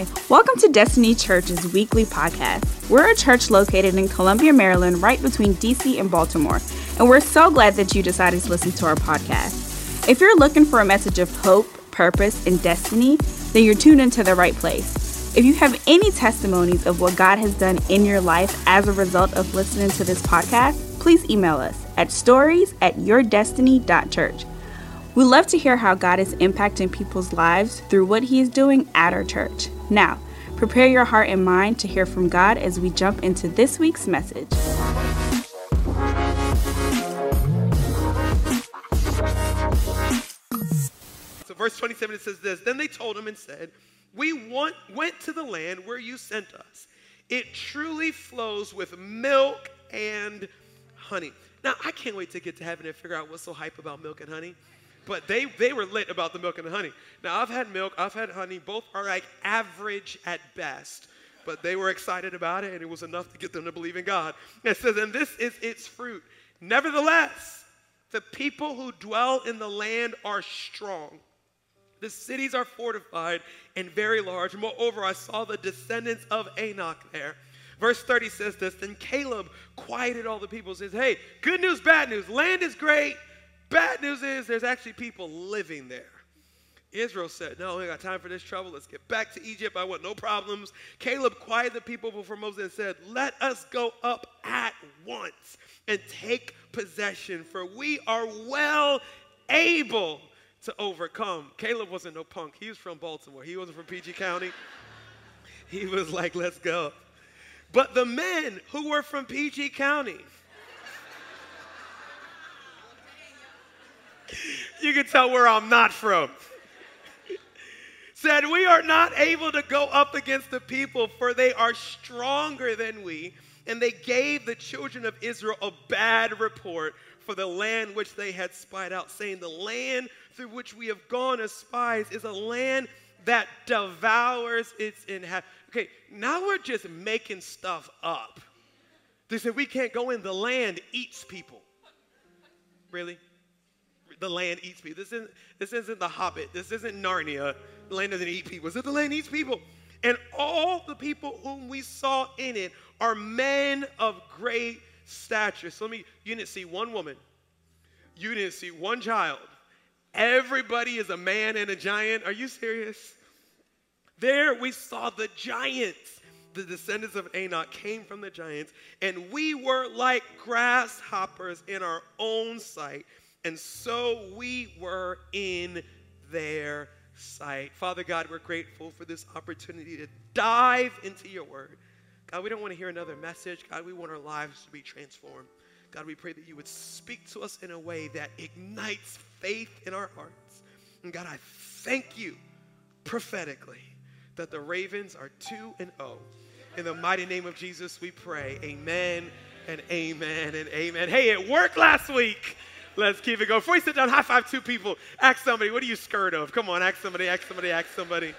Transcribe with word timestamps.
Hi, 0.00 0.06
welcome 0.30 0.58
to 0.60 0.68
Destiny 0.68 1.14
Church's 1.14 1.74
weekly 1.74 2.06
podcast. 2.06 2.88
We're 2.88 3.12
a 3.12 3.14
church 3.14 3.50
located 3.50 3.96
in 3.96 4.08
Columbia, 4.08 4.50
Maryland, 4.50 5.02
right 5.02 5.20
between 5.20 5.52
DC 5.56 6.00
and 6.00 6.10
Baltimore, 6.10 6.58
and 6.98 7.06
we're 7.06 7.20
so 7.20 7.50
glad 7.50 7.74
that 7.74 7.94
you 7.94 8.02
decided 8.02 8.40
to 8.42 8.48
listen 8.48 8.72
to 8.72 8.86
our 8.86 8.94
podcast. 8.94 10.08
If 10.08 10.18
you're 10.18 10.38
looking 10.38 10.64
for 10.64 10.80
a 10.80 10.86
message 10.86 11.18
of 11.18 11.30
hope, 11.44 11.66
purpose, 11.90 12.46
and 12.46 12.62
destiny, 12.62 13.18
then 13.52 13.64
you're 13.64 13.74
tuned 13.74 14.00
into 14.00 14.24
the 14.24 14.34
right 14.34 14.54
place. 14.54 15.36
If 15.36 15.44
you 15.44 15.52
have 15.56 15.78
any 15.86 16.10
testimonies 16.12 16.86
of 16.86 17.02
what 17.02 17.14
God 17.16 17.38
has 17.38 17.54
done 17.58 17.78
in 17.90 18.06
your 18.06 18.22
life 18.22 18.62
as 18.66 18.88
a 18.88 18.92
result 18.92 19.34
of 19.34 19.54
listening 19.54 19.90
to 19.90 20.04
this 20.04 20.22
podcast, 20.22 20.98
please 20.98 21.28
email 21.28 21.56
us 21.56 21.78
at 21.98 22.10
stories 22.10 22.72
at 22.80 22.96
yourdestiny.church. 22.96 24.46
We 25.16 25.24
love 25.24 25.48
to 25.48 25.58
hear 25.58 25.76
how 25.76 25.96
God 25.96 26.20
is 26.20 26.36
impacting 26.36 26.92
people's 26.92 27.32
lives 27.32 27.80
through 27.90 28.06
what 28.06 28.22
He 28.22 28.40
is 28.40 28.48
doing 28.48 28.88
at 28.94 29.12
our 29.12 29.24
church. 29.24 29.68
Now, 29.90 30.20
prepare 30.54 30.86
your 30.86 31.04
heart 31.04 31.28
and 31.28 31.44
mind 31.44 31.80
to 31.80 31.88
hear 31.88 32.06
from 32.06 32.28
God 32.28 32.56
as 32.56 32.78
we 32.78 32.90
jump 32.90 33.24
into 33.24 33.48
this 33.48 33.80
week's 33.80 34.06
message. 34.06 34.52
So, 41.44 41.54
verse 41.54 41.76
27 41.76 42.14
it 42.14 42.20
says 42.20 42.38
this 42.38 42.60
Then 42.60 42.76
they 42.76 42.86
told 42.86 43.16
him 43.16 43.26
and 43.26 43.36
said, 43.36 43.72
We 44.14 44.48
want, 44.48 44.76
went 44.94 45.18
to 45.22 45.32
the 45.32 45.42
land 45.42 45.84
where 45.84 45.98
you 45.98 46.18
sent 46.18 46.54
us. 46.54 46.86
It 47.28 47.52
truly 47.52 48.12
flows 48.12 48.72
with 48.72 48.96
milk 48.96 49.72
and 49.92 50.46
honey. 50.94 51.32
Now, 51.64 51.74
I 51.84 51.90
can't 51.90 52.14
wait 52.14 52.30
to 52.30 52.38
get 52.38 52.56
to 52.58 52.64
heaven 52.64 52.86
and 52.86 52.94
figure 52.94 53.16
out 53.16 53.28
what's 53.28 53.42
so 53.42 53.52
hype 53.52 53.80
about 53.80 54.00
milk 54.00 54.20
and 54.20 54.30
honey 54.30 54.54
but 55.10 55.26
they, 55.26 55.46
they 55.58 55.72
were 55.72 55.86
lit 55.86 56.08
about 56.08 56.32
the 56.32 56.38
milk 56.38 56.58
and 56.58 56.66
the 56.68 56.70
honey. 56.70 56.92
Now, 57.24 57.40
I've 57.40 57.48
had 57.48 57.72
milk, 57.72 57.92
I've 57.98 58.14
had 58.14 58.30
honey. 58.30 58.60
Both 58.60 58.84
are 58.94 59.04
like 59.04 59.24
average 59.42 60.16
at 60.24 60.38
best, 60.54 61.08
but 61.44 61.64
they 61.64 61.74
were 61.74 61.90
excited 61.90 62.32
about 62.32 62.62
it, 62.62 62.74
and 62.74 62.80
it 62.80 62.88
was 62.88 63.02
enough 63.02 63.32
to 63.32 63.36
get 63.36 63.52
them 63.52 63.64
to 63.64 63.72
believe 63.72 63.96
in 63.96 64.04
God. 64.04 64.36
It 64.62 64.76
says, 64.76 64.96
and 64.98 65.12
this 65.12 65.34
is 65.40 65.52
its 65.62 65.84
fruit. 65.84 66.22
Nevertheless, 66.60 67.64
the 68.12 68.20
people 68.20 68.76
who 68.76 68.92
dwell 69.00 69.40
in 69.48 69.58
the 69.58 69.68
land 69.68 70.14
are 70.24 70.42
strong. 70.42 71.18
The 71.98 72.08
cities 72.08 72.54
are 72.54 72.64
fortified 72.64 73.40
and 73.74 73.90
very 73.90 74.20
large. 74.20 74.54
Moreover, 74.54 75.04
I 75.04 75.12
saw 75.12 75.44
the 75.44 75.56
descendants 75.56 76.24
of 76.30 76.48
Anak 76.56 77.10
there. 77.10 77.34
Verse 77.80 78.00
30 78.04 78.28
says 78.28 78.54
this 78.54 78.74
Then 78.74 78.94
Caleb 79.00 79.48
quieted 79.74 80.28
all 80.28 80.38
the 80.38 80.46
people, 80.46 80.72
says, 80.76 80.92
Hey, 80.92 81.16
good 81.40 81.60
news, 81.60 81.80
bad 81.80 82.10
news. 82.10 82.28
Land 82.28 82.62
is 82.62 82.76
great, 82.76 83.16
Bad 83.70 84.02
news 84.02 84.22
is 84.22 84.46
there's 84.46 84.64
actually 84.64 84.92
people 84.94 85.30
living 85.30 85.88
there. 85.88 86.10
Israel 86.92 87.28
said, 87.28 87.58
No, 87.60 87.76
we 87.76 87.86
got 87.86 88.00
time 88.00 88.18
for 88.18 88.28
this 88.28 88.42
trouble. 88.42 88.72
Let's 88.72 88.88
get 88.88 89.06
back 89.06 89.32
to 89.34 89.42
Egypt. 89.44 89.76
I 89.76 89.84
want 89.84 90.02
no 90.02 90.12
problems. 90.12 90.72
Caleb 90.98 91.38
quieted 91.38 91.72
the 91.72 91.80
people 91.80 92.10
before 92.10 92.36
Moses 92.36 92.64
and 92.64 92.72
said, 92.72 92.96
Let 93.08 93.34
us 93.40 93.64
go 93.70 93.92
up 94.02 94.26
at 94.44 94.74
once 95.06 95.56
and 95.86 96.00
take 96.08 96.54
possession, 96.72 97.44
for 97.44 97.64
we 97.64 98.00
are 98.08 98.26
well 98.48 99.00
able 99.48 100.20
to 100.64 100.74
overcome. 100.80 101.52
Caleb 101.56 101.90
wasn't 101.90 102.16
no 102.16 102.24
punk. 102.24 102.54
He 102.58 102.68
was 102.68 102.76
from 102.76 102.98
Baltimore, 102.98 103.44
he 103.44 103.56
wasn't 103.56 103.76
from 103.76 103.86
PG 103.86 104.12
County. 104.14 104.50
He 105.68 105.86
was 105.86 106.10
like, 106.10 106.34
Let's 106.34 106.58
go. 106.58 106.92
But 107.72 107.94
the 107.94 108.04
men 108.04 108.60
who 108.72 108.90
were 108.90 109.02
from 109.02 109.24
PG 109.24 109.68
County, 109.68 110.18
you 114.82 114.92
can 114.92 115.06
tell 115.06 115.30
where 115.30 115.48
I'm 115.48 115.68
not 115.68 115.92
from. 115.92 116.30
Said, 118.14 118.44
We 118.44 118.66
are 118.66 118.82
not 118.82 119.12
able 119.18 119.50
to 119.52 119.62
go 119.62 119.84
up 119.84 120.14
against 120.14 120.50
the 120.50 120.60
people, 120.60 121.08
for 121.18 121.32
they 121.32 121.52
are 121.54 121.74
stronger 121.74 122.76
than 122.76 123.02
we. 123.02 123.34
And 123.66 123.80
they 123.80 123.92
gave 123.92 124.46
the 124.46 124.54
children 124.54 125.04
of 125.06 125.14
Israel 125.22 125.56
a 125.62 125.70
bad 125.88 126.38
report 126.40 126.94
for 127.20 127.34
the 127.34 127.46
land 127.46 127.94
which 127.94 128.14
they 128.16 128.32
had 128.32 128.52
spied 128.52 128.92
out, 128.92 129.10
saying, 129.10 129.40
The 129.40 129.48
land 129.48 130.08
through 130.34 130.48
which 130.48 130.74
we 130.74 130.86
have 130.88 131.06
gone 131.08 131.40
as 131.40 131.52
spies 131.52 132.10
is 132.10 132.24
a 132.24 132.32
land 132.32 132.88
that 133.24 133.46
devours 133.66 134.74
its 134.78 135.04
inhabitants. 135.04 135.48
Okay, 135.70 135.88
now 136.10 136.40
we're 136.40 136.58
just 136.58 136.88
making 136.88 137.40
stuff 137.40 137.88
up. 138.02 138.40
They 139.28 139.38
said, 139.38 139.54
We 139.54 139.66
can't 139.66 139.92
go 139.92 140.10
in, 140.10 140.22
the 140.22 140.32
land 140.32 140.80
eats 140.92 141.24
people. 141.24 141.60
Really? 142.90 143.18
The 144.20 144.28
land 144.28 144.60
eats 144.62 144.80
people. 144.80 145.02
This 145.02 145.12
isn't, 145.12 145.30
this 145.58 145.72
isn't 145.72 145.98
the 145.98 146.08
Hobbit. 146.08 146.52
This 146.52 146.70
isn't 146.70 146.94
Narnia. 146.94 147.54
The 147.88 147.94
land 147.94 148.12
doesn't 148.12 148.28
eat 148.28 148.48
people. 148.48 148.70
This 148.70 148.82
the 148.82 148.90
land 148.90 149.12
eats 149.12 149.28
people. 149.28 149.60
And 150.04 150.16
all 150.38 150.84
the 150.86 150.94
people 150.94 151.40
whom 151.42 151.68
we 151.68 151.82
saw 151.82 152.28
in 152.38 152.56
it 152.56 152.72
are 153.00 153.14
men 153.14 153.86
of 153.98 154.20
great 154.36 154.80
stature. 155.04 155.70
So 155.70 155.86
let 155.86 155.90
me, 155.90 156.04
you 156.24 156.34
didn't 156.34 156.48
see 156.48 156.64
one 156.64 156.92
woman. 156.92 157.16
You 158.16 158.34
didn't 158.34 158.52
see 158.52 158.70
one 158.70 159.00
child. 159.00 159.38
Everybody 160.14 160.96
is 160.96 161.10
a 161.10 161.16
man 161.16 161.56
and 161.56 161.70
a 161.70 161.76
giant. 161.76 162.24
Are 162.24 162.32
you 162.32 162.48
serious? 162.48 163.14
There 164.18 164.54
we 164.54 164.72
saw 164.72 165.10
the 165.10 165.28
giants. 165.36 166.20
The 166.52 166.64
descendants 166.64 167.14
of 167.14 167.28
Anak 167.32 167.70
came 167.70 168.02
from 168.02 168.20
the 168.20 168.28
giants, 168.28 168.72
and 169.00 169.30
we 169.30 169.54
were 169.54 169.86
like 169.88 170.24
grasshoppers 170.42 171.62
in 171.68 171.80
our 171.80 172.02
own 172.18 172.58
sight 172.58 173.06
and 173.44 173.58
so 173.58 174.22
we 174.36 174.74
were 174.78 175.18
in 175.32 175.82
their 176.30 176.88
sight. 177.16 177.72
Father 177.72 178.04
God, 178.04 178.28
we're 178.30 178.38
grateful 178.38 178.90
for 178.90 179.04
this 179.04 179.26
opportunity 179.34 179.96
to 179.96 180.06
dive 180.34 180.92
into 181.02 181.28
your 181.28 181.44
word. 181.44 181.76
God, 182.30 182.44
we 182.44 182.50
don't 182.50 182.60
want 182.60 182.72
to 182.72 182.78
hear 182.78 182.88
another 182.88 183.16
message. 183.16 183.64
God, 183.68 183.84
we 183.84 183.92
want 183.92 184.10
our 184.10 184.18
lives 184.18 184.64
to 184.64 184.70
be 184.70 184.82
transformed. 184.82 185.48
God, 185.90 186.06
we 186.06 186.14
pray 186.14 186.32
that 186.32 186.46
you 186.46 186.54
would 186.54 186.68
speak 186.68 187.28
to 187.32 187.40
us 187.40 187.58
in 187.62 187.72
a 187.72 187.78
way 187.78 188.08
that 188.08 188.30
ignites 188.38 189.18
faith 189.40 189.86
in 189.86 189.94
our 189.94 190.10
hearts. 190.14 190.62
And 191.02 191.12
God, 191.12 191.26
I 191.26 191.38
thank 191.82 192.16
you 192.16 192.36
prophetically 193.04 193.80
that 194.36 194.50
the 194.50 194.60
Ravens 194.60 195.16
are 195.16 195.30
2 195.40 195.74
and 195.80 195.90
0. 195.98 196.18
In 196.76 196.84
the 196.84 196.94
mighty 196.94 197.26
name 197.26 197.46
of 197.46 197.56
Jesus, 197.56 198.00
we 198.00 198.10
pray. 198.10 198.58
Amen 198.62 199.30
and 199.66 199.82
amen 199.90 200.54
and 200.54 200.68
amen. 200.68 201.08
Hey, 201.08 201.30
it 201.30 201.48
worked 201.48 201.76
last 201.76 202.08
week. 202.08 202.56
Let's 203.00 203.18
keep 203.18 203.40
it 203.40 203.46
going. 203.46 203.60
Before 203.60 203.76
you 203.76 203.80
sit 203.80 203.96
down, 203.96 204.10
high 204.10 204.20
five 204.20 204.50
two 204.50 204.60
people. 204.60 204.98
Ask 205.22 205.42
somebody, 205.42 205.70
what 205.70 205.82
are 205.82 205.86
you 205.86 205.96
scared 205.96 206.34
of? 206.34 206.52
Come 206.52 206.68
on, 206.68 206.82
ask 206.82 206.96
somebody, 207.00 207.28
ask 207.28 207.48
somebody, 207.48 207.70
ask 207.70 207.88
somebody. 207.96 208.34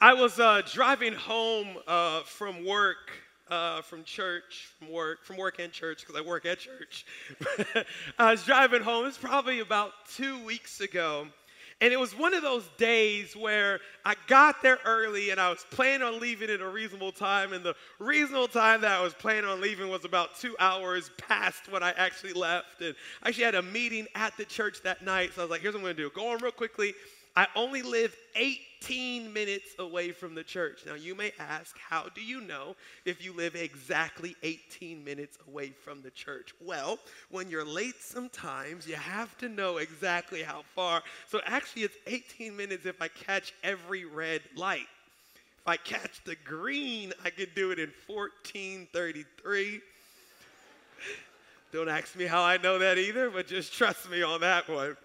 I 0.00 0.14
was 0.14 0.40
uh, 0.40 0.62
driving 0.72 1.12
home 1.12 1.68
uh, 1.86 2.22
from 2.22 2.64
work, 2.66 3.12
uh, 3.48 3.82
from 3.82 4.02
church, 4.02 4.68
from 4.80 4.90
work, 4.90 5.24
from 5.24 5.36
work 5.36 5.60
and 5.60 5.72
church, 5.72 6.00
because 6.00 6.20
I 6.20 6.26
work 6.26 6.46
at 6.46 6.58
church. 6.58 7.06
I 8.18 8.32
was 8.32 8.42
driving 8.42 8.82
home. 8.82 9.06
It's 9.06 9.18
probably 9.18 9.60
about 9.60 9.92
two 10.16 10.44
weeks 10.44 10.80
ago. 10.80 11.28
And 11.82 11.92
it 11.92 12.00
was 12.00 12.16
one 12.16 12.32
of 12.32 12.42
those 12.42 12.66
days 12.78 13.36
where 13.36 13.80
I 14.02 14.14
got 14.28 14.62
there 14.62 14.78
early 14.86 15.28
and 15.28 15.38
I 15.38 15.50
was 15.50 15.66
planning 15.70 16.06
on 16.06 16.20
leaving 16.20 16.48
at 16.48 16.62
a 16.62 16.68
reasonable 16.68 17.12
time. 17.12 17.52
And 17.52 17.62
the 17.62 17.74
reasonable 17.98 18.48
time 18.48 18.80
that 18.80 18.98
I 18.98 19.02
was 19.02 19.12
planning 19.12 19.44
on 19.44 19.60
leaving 19.60 19.90
was 19.90 20.06
about 20.06 20.38
two 20.40 20.56
hours 20.58 21.10
past 21.18 21.70
when 21.70 21.82
I 21.82 21.90
actually 21.98 22.32
left. 22.32 22.80
And 22.80 22.94
I 23.22 23.28
actually 23.28 23.44
had 23.44 23.56
a 23.56 23.62
meeting 23.62 24.06
at 24.14 24.34
the 24.38 24.46
church 24.46 24.82
that 24.84 25.04
night. 25.04 25.32
So 25.34 25.42
I 25.42 25.44
was 25.44 25.50
like, 25.50 25.60
here's 25.60 25.74
what 25.74 25.80
I'm 25.80 25.84
going 25.84 25.96
to 25.96 26.02
do 26.04 26.10
go 26.14 26.32
on 26.32 26.38
real 26.38 26.50
quickly. 26.50 26.94
I 27.36 27.46
only 27.54 27.82
live 27.82 28.16
18 28.34 29.30
minutes 29.30 29.74
away 29.78 30.10
from 30.10 30.34
the 30.34 30.42
church. 30.42 30.80
Now, 30.86 30.94
you 30.94 31.14
may 31.14 31.32
ask, 31.38 31.76
how 31.78 32.06
do 32.14 32.22
you 32.22 32.40
know 32.40 32.76
if 33.04 33.22
you 33.22 33.34
live 33.34 33.54
exactly 33.54 34.34
18 34.42 35.04
minutes 35.04 35.36
away 35.46 35.72
from 35.84 36.00
the 36.00 36.10
church? 36.10 36.54
Well, 36.62 36.98
when 37.30 37.50
you're 37.50 37.66
late 37.66 38.00
sometimes, 38.00 38.88
you 38.88 38.94
have 38.94 39.36
to 39.38 39.50
know 39.50 39.76
exactly 39.76 40.42
how 40.42 40.62
far. 40.74 41.02
So, 41.28 41.40
actually, 41.44 41.82
it's 41.82 41.96
18 42.06 42.56
minutes 42.56 42.86
if 42.86 43.02
I 43.02 43.08
catch 43.08 43.52
every 43.62 44.06
red 44.06 44.40
light. 44.56 44.88
If 45.60 45.68
I 45.68 45.76
catch 45.76 46.24
the 46.24 46.36
green, 46.42 47.12
I 47.22 47.28
could 47.28 47.54
do 47.54 47.70
it 47.70 47.78
in 47.78 47.92
1433. 48.06 49.80
Don't 51.70 51.90
ask 51.90 52.16
me 52.16 52.24
how 52.24 52.42
I 52.42 52.56
know 52.56 52.78
that 52.78 52.96
either, 52.96 53.28
but 53.28 53.46
just 53.46 53.74
trust 53.74 54.10
me 54.10 54.22
on 54.22 54.40
that 54.40 54.66
one. 54.70 54.96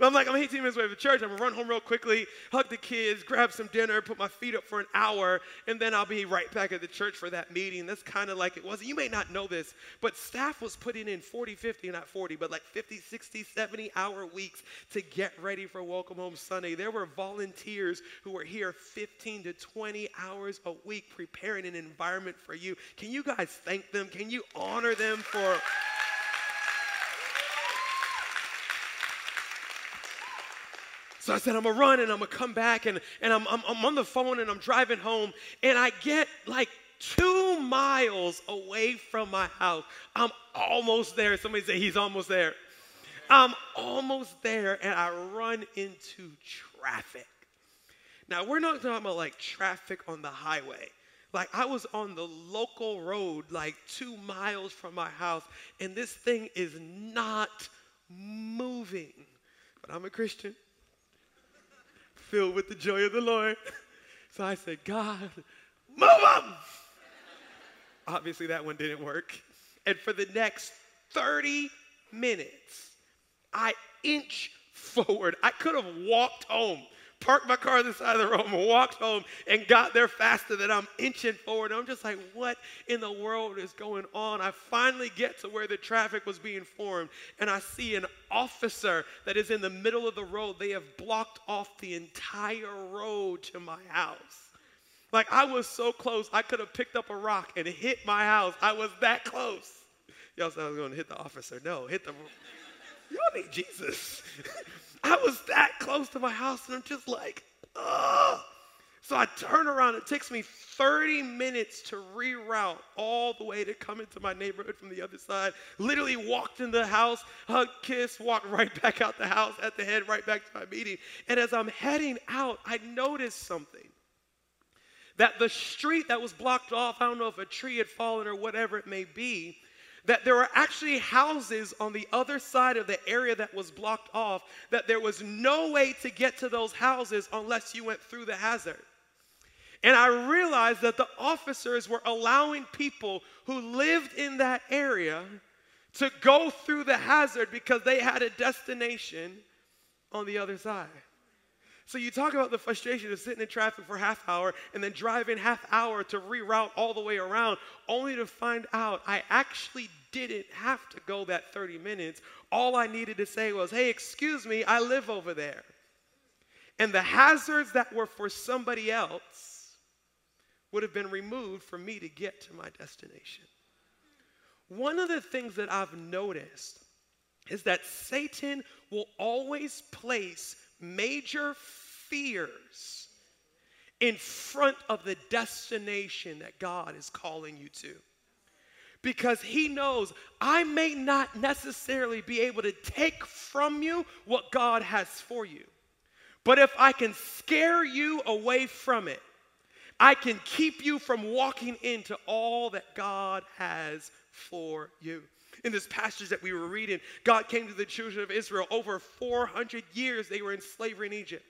But 0.00 0.06
I'm 0.06 0.14
like, 0.14 0.28
I'm 0.28 0.36
18 0.36 0.60
minutes 0.60 0.78
away 0.78 0.88
from 0.88 0.96
church. 0.96 1.22
I'm 1.22 1.28
gonna 1.28 1.42
run 1.42 1.52
home 1.52 1.68
real 1.68 1.78
quickly, 1.78 2.26
hug 2.50 2.70
the 2.70 2.78
kids, 2.78 3.22
grab 3.22 3.52
some 3.52 3.68
dinner, 3.70 4.00
put 4.00 4.18
my 4.18 4.28
feet 4.28 4.54
up 4.54 4.64
for 4.64 4.80
an 4.80 4.86
hour, 4.94 5.42
and 5.66 5.78
then 5.78 5.92
I'll 5.92 6.06
be 6.06 6.24
right 6.24 6.50
back 6.54 6.72
at 6.72 6.80
the 6.80 6.86
church 6.86 7.16
for 7.16 7.28
that 7.28 7.52
meeting. 7.52 7.84
That's 7.84 8.02
kind 8.02 8.30
of 8.30 8.38
like 8.38 8.56
it 8.56 8.64
was. 8.64 8.82
You 8.82 8.94
may 8.94 9.08
not 9.08 9.30
know 9.30 9.46
this, 9.46 9.74
but 10.00 10.16
staff 10.16 10.62
was 10.62 10.74
putting 10.74 11.06
in 11.06 11.20
40, 11.20 11.54
50, 11.54 11.90
not 11.90 12.08
40, 12.08 12.36
but 12.36 12.50
like 12.50 12.62
50, 12.62 12.96
60, 12.96 13.44
70 13.44 13.92
hour 13.94 14.24
weeks 14.24 14.62
to 14.92 15.02
get 15.02 15.34
ready 15.38 15.66
for 15.66 15.82
Welcome 15.82 16.16
Home 16.16 16.34
Sunday. 16.34 16.74
There 16.74 16.90
were 16.90 17.04
volunteers 17.04 18.00
who 18.24 18.30
were 18.30 18.44
here 18.44 18.72
15 18.72 19.42
to 19.42 19.52
20 19.52 20.08
hours 20.18 20.60
a 20.64 20.72
week 20.86 21.10
preparing 21.14 21.66
an 21.66 21.74
environment 21.74 22.38
for 22.38 22.54
you. 22.54 22.74
Can 22.96 23.10
you 23.10 23.22
guys 23.22 23.50
thank 23.66 23.92
them? 23.92 24.08
Can 24.08 24.30
you 24.30 24.44
honor 24.56 24.94
them 24.94 25.18
for 25.18 25.60
So 31.30 31.36
I 31.36 31.38
said, 31.38 31.54
I'm 31.54 31.62
gonna 31.62 31.78
run 31.78 32.00
and 32.00 32.10
I'm 32.10 32.18
gonna 32.18 32.26
come 32.26 32.54
back 32.54 32.86
and, 32.86 33.00
and 33.22 33.32
I'm, 33.32 33.46
I'm, 33.48 33.62
I'm 33.68 33.84
on 33.84 33.94
the 33.94 34.04
phone 34.04 34.40
and 34.40 34.50
I'm 34.50 34.58
driving 34.58 34.98
home 34.98 35.32
and 35.62 35.78
I 35.78 35.92
get 36.02 36.26
like 36.48 36.68
two 36.98 37.60
miles 37.60 38.42
away 38.48 38.94
from 38.94 39.30
my 39.30 39.46
house. 39.46 39.84
I'm 40.16 40.30
almost 40.56 41.14
there. 41.14 41.36
Somebody 41.36 41.62
say 41.62 41.78
he's 41.78 41.96
almost 41.96 42.28
there. 42.28 42.54
I'm 43.28 43.54
almost 43.76 44.42
there 44.42 44.84
and 44.84 44.92
I 44.92 45.14
run 45.32 45.64
into 45.76 46.32
traffic. 46.80 47.28
Now, 48.28 48.44
we're 48.44 48.58
not 48.58 48.82
talking 48.82 48.96
about 48.96 49.16
like 49.16 49.38
traffic 49.38 50.00
on 50.08 50.22
the 50.22 50.30
highway. 50.30 50.88
Like, 51.32 51.48
I 51.54 51.64
was 51.64 51.86
on 51.94 52.16
the 52.16 52.26
local 52.26 53.02
road, 53.02 53.52
like 53.52 53.76
two 53.86 54.16
miles 54.16 54.72
from 54.72 54.96
my 54.96 55.10
house, 55.10 55.44
and 55.78 55.94
this 55.94 56.12
thing 56.12 56.48
is 56.56 56.72
not 56.80 57.68
moving. 58.08 59.12
But 59.80 59.94
I'm 59.94 60.04
a 60.04 60.10
Christian, 60.10 60.56
filled 62.30 62.54
with 62.54 62.68
the 62.68 62.74
joy 62.74 63.02
of 63.02 63.12
the 63.12 63.20
Lord. 63.20 63.56
So 64.32 64.44
I 64.44 64.54
said, 64.54 64.78
God, 64.84 65.28
move 65.96 66.08
them. 66.08 66.54
Obviously, 68.06 68.46
that 68.46 68.64
one 68.64 68.76
didn't 68.76 69.04
work. 69.04 69.36
And 69.86 69.98
for 69.98 70.12
the 70.12 70.28
next 70.32 70.72
30 71.10 71.68
minutes, 72.12 72.92
I 73.52 73.74
inch 74.04 74.52
forward. 74.72 75.34
I 75.42 75.50
could 75.50 75.74
have 75.74 75.96
walked 76.06 76.44
home 76.44 76.80
parked 77.20 77.46
my 77.46 77.56
car 77.56 77.78
on 77.78 77.84
the 77.84 77.92
side 77.92 78.16
of 78.16 78.22
the 78.22 78.28
road 78.28 78.46
and 78.46 78.66
walked 78.66 78.94
home 78.94 79.24
and 79.46 79.66
got 79.68 79.92
there 79.92 80.08
faster 80.08 80.56
than 80.56 80.70
I'm 80.70 80.88
inching 80.98 81.34
forward. 81.34 81.70
I'm 81.70 81.86
just 81.86 82.02
like, 82.02 82.18
what 82.34 82.56
in 82.88 83.00
the 83.00 83.12
world 83.12 83.58
is 83.58 83.72
going 83.72 84.06
on? 84.14 84.40
I 84.40 84.50
finally 84.50 85.10
get 85.14 85.38
to 85.40 85.48
where 85.48 85.66
the 85.66 85.76
traffic 85.76 86.26
was 86.26 86.38
being 86.38 86.64
formed 86.64 87.10
and 87.38 87.50
I 87.50 87.60
see 87.60 87.94
an 87.94 88.06
officer 88.30 89.04
that 89.26 89.36
is 89.36 89.50
in 89.50 89.60
the 89.60 89.70
middle 89.70 90.08
of 90.08 90.14
the 90.14 90.24
road. 90.24 90.56
They 90.58 90.70
have 90.70 90.96
blocked 90.96 91.40
off 91.46 91.78
the 91.78 91.94
entire 91.94 92.86
road 92.90 93.42
to 93.44 93.60
my 93.60 93.78
house. 93.88 94.50
Like 95.12 95.32
I 95.32 95.44
was 95.44 95.66
so 95.66 95.92
close, 95.92 96.28
I 96.32 96.42
could 96.42 96.60
have 96.60 96.72
picked 96.72 96.96
up 96.96 97.10
a 97.10 97.16
rock 97.16 97.52
and 97.56 97.66
hit 97.66 97.98
my 98.06 98.24
house. 98.24 98.54
I 98.62 98.72
was 98.72 98.90
that 99.00 99.24
close. 99.24 99.70
Y'all 100.36 100.50
said 100.50 100.64
I 100.64 100.68
was 100.68 100.76
going 100.76 100.90
to 100.90 100.96
hit 100.96 101.08
the 101.08 101.16
officer. 101.16 101.60
No, 101.64 101.86
hit 101.86 102.04
the. 102.04 102.12
Y'all 103.10 103.20
need 103.34 103.50
Jesus. 103.50 104.22
I 105.02 105.16
was 105.24 105.40
that 105.48 105.72
close 105.78 106.08
to 106.10 106.18
my 106.18 106.30
house, 106.30 106.66
and 106.66 106.76
I'm 106.76 106.82
just 106.82 107.08
like, 107.08 107.42
ugh. 107.76 108.40
So 109.02 109.16
I 109.16 109.26
turn 109.36 109.66
around. 109.66 109.96
It 109.96 110.06
takes 110.06 110.30
me 110.30 110.42
30 110.42 111.22
minutes 111.22 111.82
to 111.88 111.96
reroute 112.14 112.78
all 112.96 113.32
the 113.32 113.44
way 113.44 113.64
to 113.64 113.74
come 113.74 113.98
into 113.98 114.20
my 114.20 114.34
neighborhood 114.34 114.76
from 114.76 114.88
the 114.88 115.02
other 115.02 115.18
side. 115.18 115.52
Literally 115.78 116.16
walked 116.16 116.60
in 116.60 116.70
the 116.70 116.86
house, 116.86 117.24
hug, 117.48 117.66
kiss, 117.82 118.20
walked 118.20 118.46
right 118.46 118.70
back 118.82 119.00
out 119.00 119.18
the 119.18 119.26
house 119.26 119.54
at 119.62 119.76
the 119.76 119.84
head, 119.84 120.06
right 120.06 120.24
back 120.26 120.42
to 120.44 120.58
my 120.58 120.64
meeting. 120.66 120.96
And 121.28 121.40
as 121.40 121.52
I'm 121.52 121.68
heading 121.68 122.18
out, 122.28 122.60
I 122.64 122.78
noticed 122.78 123.40
something. 123.40 123.88
That 125.16 125.38
the 125.38 125.48
street 125.48 126.08
that 126.08 126.20
was 126.20 126.32
blocked 126.32 126.72
off, 126.72 126.98
I 127.00 127.06
don't 127.06 127.18
know 127.18 127.26
if 127.26 127.38
a 127.38 127.44
tree 127.44 127.78
had 127.78 127.88
fallen 127.88 128.28
or 128.28 128.36
whatever 128.36 128.78
it 128.78 128.86
may 128.86 129.04
be, 129.04 129.56
that 130.06 130.24
there 130.24 130.34
were 130.34 130.48
actually 130.54 130.98
houses 130.98 131.74
on 131.80 131.92
the 131.92 132.08
other 132.12 132.38
side 132.38 132.76
of 132.76 132.86
the 132.86 132.98
area 133.08 133.34
that 133.34 133.54
was 133.54 133.70
blocked 133.70 134.08
off, 134.14 134.42
that 134.70 134.86
there 134.86 135.00
was 135.00 135.22
no 135.22 135.70
way 135.70 135.94
to 136.02 136.10
get 136.10 136.38
to 136.38 136.48
those 136.48 136.72
houses 136.72 137.28
unless 137.32 137.74
you 137.74 137.84
went 137.84 138.00
through 138.00 138.24
the 138.24 138.36
hazard. 138.36 138.82
And 139.82 139.96
I 139.96 140.28
realized 140.28 140.82
that 140.82 140.96
the 140.96 141.08
officers 141.18 141.88
were 141.88 142.02
allowing 142.04 142.64
people 142.72 143.22
who 143.46 143.60
lived 143.60 144.14
in 144.14 144.38
that 144.38 144.62
area 144.70 145.24
to 145.94 146.10
go 146.20 146.50
through 146.50 146.84
the 146.84 146.96
hazard 146.96 147.48
because 147.50 147.82
they 147.82 148.00
had 148.00 148.22
a 148.22 148.30
destination 148.30 149.38
on 150.12 150.26
the 150.26 150.38
other 150.38 150.58
side. 150.58 150.88
So 151.90 151.98
you 151.98 152.12
talk 152.12 152.34
about 152.34 152.52
the 152.52 152.58
frustration 152.58 153.12
of 153.12 153.18
sitting 153.18 153.42
in 153.42 153.48
traffic 153.48 153.84
for 153.84 153.98
half 153.98 154.22
hour 154.28 154.54
and 154.74 154.84
then 154.84 154.92
driving 154.92 155.36
half 155.36 155.66
hour 155.72 156.04
to 156.04 156.20
reroute 156.20 156.70
all 156.76 156.94
the 156.94 157.00
way 157.00 157.18
around, 157.18 157.58
only 157.88 158.14
to 158.14 158.26
find 158.26 158.68
out 158.72 159.02
I 159.08 159.24
actually 159.28 159.90
didn't 160.12 160.46
have 160.52 160.88
to 160.90 161.00
go 161.08 161.24
that 161.24 161.52
30 161.52 161.78
minutes. 161.78 162.20
All 162.52 162.76
I 162.76 162.86
needed 162.86 163.16
to 163.16 163.26
say 163.26 163.52
was, 163.52 163.72
hey, 163.72 163.90
excuse 163.90 164.46
me, 164.46 164.62
I 164.62 164.78
live 164.78 165.10
over 165.10 165.34
there. 165.34 165.64
And 166.78 166.92
the 166.92 167.02
hazards 167.02 167.72
that 167.72 167.92
were 167.92 168.06
for 168.06 168.28
somebody 168.28 168.92
else 168.92 169.72
would 170.70 170.84
have 170.84 170.94
been 170.94 171.10
removed 171.10 171.64
for 171.64 171.76
me 171.76 171.98
to 171.98 172.08
get 172.08 172.40
to 172.42 172.54
my 172.54 172.68
destination. 172.78 173.46
One 174.68 175.00
of 175.00 175.08
the 175.08 175.20
things 175.20 175.56
that 175.56 175.72
I've 175.72 175.94
noticed 175.94 176.78
is 177.48 177.64
that 177.64 177.84
Satan 177.84 178.62
will 178.92 179.06
always 179.18 179.82
place 179.90 180.54
major 180.80 181.54
fears 182.10 183.08
in 184.00 184.16
front 184.16 184.76
of 184.88 185.04
the 185.04 185.16
destination 185.30 186.40
that 186.40 186.58
God 186.58 186.96
is 186.96 187.08
calling 187.10 187.56
you 187.56 187.68
to. 187.68 187.94
Because 189.02 189.40
he 189.40 189.68
knows 189.68 190.12
I 190.40 190.64
may 190.64 190.94
not 190.94 191.34
necessarily 191.36 192.20
be 192.20 192.40
able 192.40 192.62
to 192.62 192.72
take 192.72 193.24
from 193.24 193.82
you 193.82 194.04
what 194.26 194.50
God 194.50 194.82
has 194.82 195.08
for 195.08 195.46
you. 195.46 195.64
But 196.44 196.58
if 196.58 196.72
I 196.78 196.92
can 196.92 197.14
scare 197.14 197.84
you 197.84 198.22
away 198.26 198.66
from 198.66 199.08
it, 199.08 199.22
I 199.98 200.14
can 200.14 200.40
keep 200.44 200.84
you 200.84 200.98
from 200.98 201.32
walking 201.32 201.76
into 201.82 202.16
all 202.26 202.70
that 202.70 202.94
God 202.94 203.42
has 203.56 204.10
for 204.32 204.90
you 205.00 205.22
in 205.64 205.72
this 205.72 205.86
passage 205.88 206.28
that 206.28 206.42
we 206.42 206.52
were 206.52 206.66
reading, 206.66 207.00
God 207.24 207.48
came 207.48 207.66
to 207.68 207.74
the 207.74 207.84
children 207.84 208.22
of 208.22 208.30
Israel. 208.30 208.66
Over 208.70 208.98
400 208.98 209.84
years 209.92 210.28
they 210.28 210.42
were 210.42 210.52
in 210.52 210.60
slavery 210.60 211.08
in 211.08 211.12
Egypt. 211.12 211.44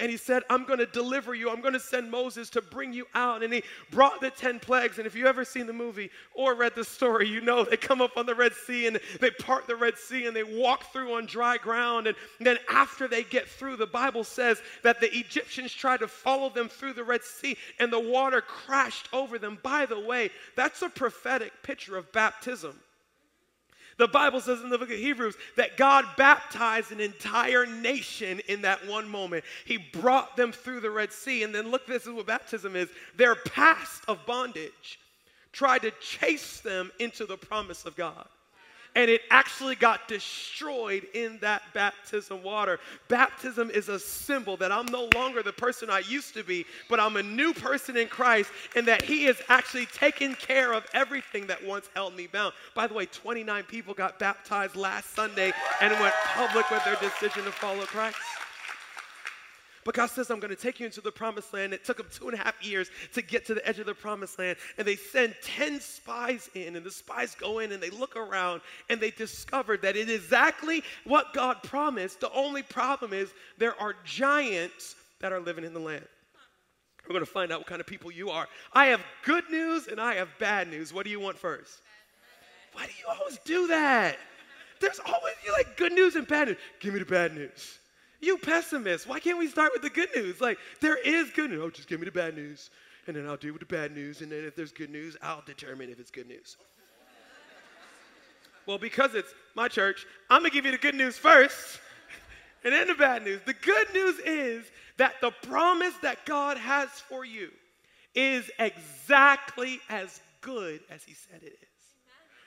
And 0.00 0.10
he 0.10 0.16
said, 0.16 0.42
I'm 0.48 0.64
going 0.64 0.78
to 0.78 0.86
deliver 0.86 1.34
you. 1.34 1.50
I'm 1.50 1.60
going 1.60 1.74
to 1.74 1.80
send 1.80 2.10
Moses 2.10 2.48
to 2.50 2.62
bring 2.62 2.92
you 2.92 3.06
out. 3.14 3.42
And 3.42 3.52
he 3.52 3.62
brought 3.90 4.20
the 4.20 4.30
10 4.30 4.58
plagues. 4.58 4.96
And 4.96 5.06
if 5.06 5.14
you've 5.14 5.26
ever 5.26 5.44
seen 5.44 5.66
the 5.66 5.74
movie 5.74 6.10
or 6.34 6.54
read 6.54 6.74
the 6.74 6.84
story, 6.84 7.28
you 7.28 7.42
know 7.42 7.64
they 7.64 7.76
come 7.76 8.00
up 8.00 8.16
on 8.16 8.24
the 8.24 8.34
Red 8.34 8.54
Sea 8.54 8.86
and 8.86 8.98
they 9.20 9.30
part 9.30 9.66
the 9.66 9.76
Red 9.76 9.98
Sea 9.98 10.26
and 10.26 10.34
they 10.34 10.42
walk 10.42 10.90
through 10.92 11.12
on 11.14 11.26
dry 11.26 11.58
ground. 11.58 12.06
And 12.06 12.16
then 12.40 12.56
after 12.70 13.06
they 13.06 13.22
get 13.24 13.46
through, 13.46 13.76
the 13.76 13.86
Bible 13.86 14.24
says 14.24 14.62
that 14.82 15.00
the 15.00 15.14
Egyptians 15.16 15.72
tried 15.72 16.00
to 16.00 16.08
follow 16.08 16.48
them 16.48 16.68
through 16.68 16.94
the 16.94 17.04
Red 17.04 17.22
Sea 17.22 17.56
and 17.78 17.92
the 17.92 18.00
water 18.00 18.40
crashed 18.40 19.08
over 19.12 19.38
them. 19.38 19.58
By 19.62 19.84
the 19.84 20.00
way, 20.00 20.30
that's 20.56 20.80
a 20.80 20.88
prophetic 20.88 21.52
picture 21.62 21.98
of 21.98 22.10
baptism. 22.12 22.80
The 24.00 24.08
Bible 24.08 24.40
says 24.40 24.62
in 24.62 24.70
the 24.70 24.78
book 24.78 24.90
of 24.90 24.96
Hebrews 24.96 25.36
that 25.56 25.76
God 25.76 26.06
baptized 26.16 26.90
an 26.90 27.00
entire 27.00 27.66
nation 27.66 28.40
in 28.48 28.62
that 28.62 28.86
one 28.88 29.06
moment. 29.06 29.44
He 29.66 29.76
brought 29.76 30.38
them 30.38 30.52
through 30.52 30.80
the 30.80 30.90
Red 30.90 31.12
Sea. 31.12 31.42
And 31.42 31.54
then 31.54 31.70
look, 31.70 31.86
this 31.86 32.06
is 32.06 32.12
what 32.14 32.26
baptism 32.26 32.76
is 32.76 32.88
their 33.18 33.34
past 33.34 34.02
of 34.08 34.24
bondage 34.24 34.98
tried 35.52 35.82
to 35.82 35.90
chase 36.00 36.60
them 36.60 36.90
into 36.98 37.26
the 37.26 37.36
promise 37.36 37.84
of 37.84 37.94
God 37.94 38.26
and 38.94 39.10
it 39.10 39.22
actually 39.30 39.74
got 39.74 40.08
destroyed 40.08 41.06
in 41.14 41.38
that 41.40 41.62
baptism 41.74 42.42
water. 42.42 42.80
Baptism 43.08 43.70
is 43.70 43.88
a 43.88 43.98
symbol 43.98 44.56
that 44.56 44.72
I'm 44.72 44.86
no 44.86 45.08
longer 45.14 45.42
the 45.42 45.52
person 45.52 45.90
I 45.90 46.00
used 46.00 46.34
to 46.34 46.44
be, 46.44 46.66
but 46.88 47.00
I'm 47.00 47.16
a 47.16 47.22
new 47.22 47.52
person 47.52 47.96
in 47.96 48.08
Christ, 48.08 48.50
and 48.74 48.86
that 48.86 49.02
He 49.02 49.24
has 49.24 49.40
actually 49.48 49.86
taken 49.86 50.34
care 50.34 50.72
of 50.72 50.84
everything 50.92 51.46
that 51.46 51.64
once 51.64 51.88
held 51.94 52.16
me 52.16 52.26
bound. 52.26 52.54
By 52.74 52.86
the 52.86 52.94
way, 52.94 53.06
29 53.06 53.64
people 53.64 53.94
got 53.94 54.18
baptized 54.18 54.76
last 54.76 55.14
Sunday 55.14 55.52
and 55.80 55.92
went 56.00 56.14
public 56.24 56.70
with 56.70 56.84
their 56.84 56.96
decision 56.96 57.44
to 57.44 57.52
follow 57.52 57.84
Christ. 57.84 58.16
But 59.84 59.94
God 59.94 60.10
says, 60.10 60.30
I'm 60.30 60.40
going 60.40 60.54
to 60.54 60.60
take 60.60 60.78
you 60.78 60.86
into 60.86 61.00
the 61.00 61.10
promised 61.10 61.54
land. 61.54 61.72
It 61.72 61.84
took 61.84 61.96
them 61.96 62.06
two 62.12 62.28
and 62.28 62.38
a 62.38 62.42
half 62.42 62.62
years 62.62 62.90
to 63.14 63.22
get 63.22 63.46
to 63.46 63.54
the 63.54 63.66
edge 63.66 63.78
of 63.78 63.86
the 63.86 63.94
promised 63.94 64.38
land. 64.38 64.58
And 64.76 64.86
they 64.86 64.96
send 64.96 65.34
10 65.42 65.80
spies 65.80 66.50
in, 66.54 66.76
and 66.76 66.84
the 66.84 66.90
spies 66.90 67.34
go 67.34 67.60
in 67.60 67.72
and 67.72 67.82
they 67.82 67.88
look 67.88 68.14
around 68.14 68.60
and 68.90 69.00
they 69.00 69.10
discover 69.10 69.78
that 69.78 69.96
it 69.96 70.10
is 70.10 70.24
exactly 70.24 70.82
what 71.04 71.32
God 71.32 71.62
promised. 71.62 72.20
The 72.20 72.32
only 72.32 72.62
problem 72.62 73.14
is 73.14 73.32
there 73.56 73.80
are 73.80 73.94
giants 74.04 74.96
that 75.20 75.32
are 75.32 75.40
living 75.40 75.64
in 75.64 75.72
the 75.72 75.80
land. 75.80 76.06
We're 77.08 77.14
going 77.14 77.24
to 77.24 77.30
find 77.30 77.50
out 77.50 77.60
what 77.60 77.66
kind 77.66 77.80
of 77.80 77.86
people 77.86 78.12
you 78.12 78.30
are. 78.30 78.46
I 78.72 78.86
have 78.86 79.00
good 79.24 79.48
news 79.50 79.88
and 79.88 80.00
I 80.00 80.14
have 80.14 80.28
bad 80.38 80.68
news. 80.68 80.92
What 80.92 81.04
do 81.04 81.10
you 81.10 81.18
want 81.18 81.38
first? 81.38 81.80
Why 82.72 82.86
do 82.86 82.92
you 82.98 83.06
always 83.08 83.38
do 83.44 83.66
that? 83.68 84.16
There's 84.80 85.00
always 85.00 85.34
you 85.44 85.52
like 85.52 85.76
good 85.76 85.92
news 85.92 86.14
and 86.14 86.28
bad 86.28 86.48
news. 86.48 86.56
Give 86.78 86.92
me 86.92 87.00
the 87.00 87.06
bad 87.06 87.34
news. 87.34 87.79
You 88.20 88.36
pessimist. 88.36 89.08
Why 89.08 89.18
can't 89.18 89.38
we 89.38 89.48
start 89.48 89.72
with 89.72 89.82
the 89.82 89.90
good 89.90 90.10
news? 90.14 90.40
Like, 90.40 90.58
there 90.80 90.96
is 90.96 91.30
good 91.30 91.50
news. 91.50 91.60
Oh, 91.62 91.70
just 91.70 91.88
give 91.88 92.00
me 92.00 92.06
the 92.06 92.12
bad 92.12 92.36
news, 92.36 92.70
and 93.06 93.16
then 93.16 93.26
I'll 93.26 93.36
deal 93.36 93.52
with 93.52 93.60
the 93.60 93.66
bad 93.66 93.94
news, 93.94 94.20
and 94.20 94.30
then 94.30 94.44
if 94.44 94.54
there's 94.54 94.72
good 94.72 94.90
news, 94.90 95.16
I'll 95.22 95.42
determine 95.46 95.88
if 95.88 95.98
it's 95.98 96.10
good 96.10 96.28
news. 96.28 96.56
well, 98.66 98.78
because 98.78 99.14
it's 99.14 99.32
my 99.54 99.68
church, 99.68 100.06
I'm 100.28 100.42
gonna 100.42 100.50
give 100.50 100.66
you 100.66 100.72
the 100.72 100.78
good 100.78 100.94
news 100.94 101.16
first, 101.16 101.80
and 102.64 102.74
then 102.74 102.88
the 102.88 102.94
bad 102.94 103.24
news. 103.24 103.40
The 103.46 103.54
good 103.54 103.92
news 103.94 104.18
is 104.18 104.64
that 104.98 105.14
the 105.22 105.30
promise 105.30 105.94
that 106.02 106.26
God 106.26 106.58
has 106.58 106.88
for 106.90 107.24
you 107.24 107.50
is 108.14 108.50
exactly 108.58 109.80
as 109.88 110.20
good 110.42 110.80
as 110.90 111.02
He 111.04 111.14
said 111.14 111.42
it 111.42 111.56
is. 111.62 111.69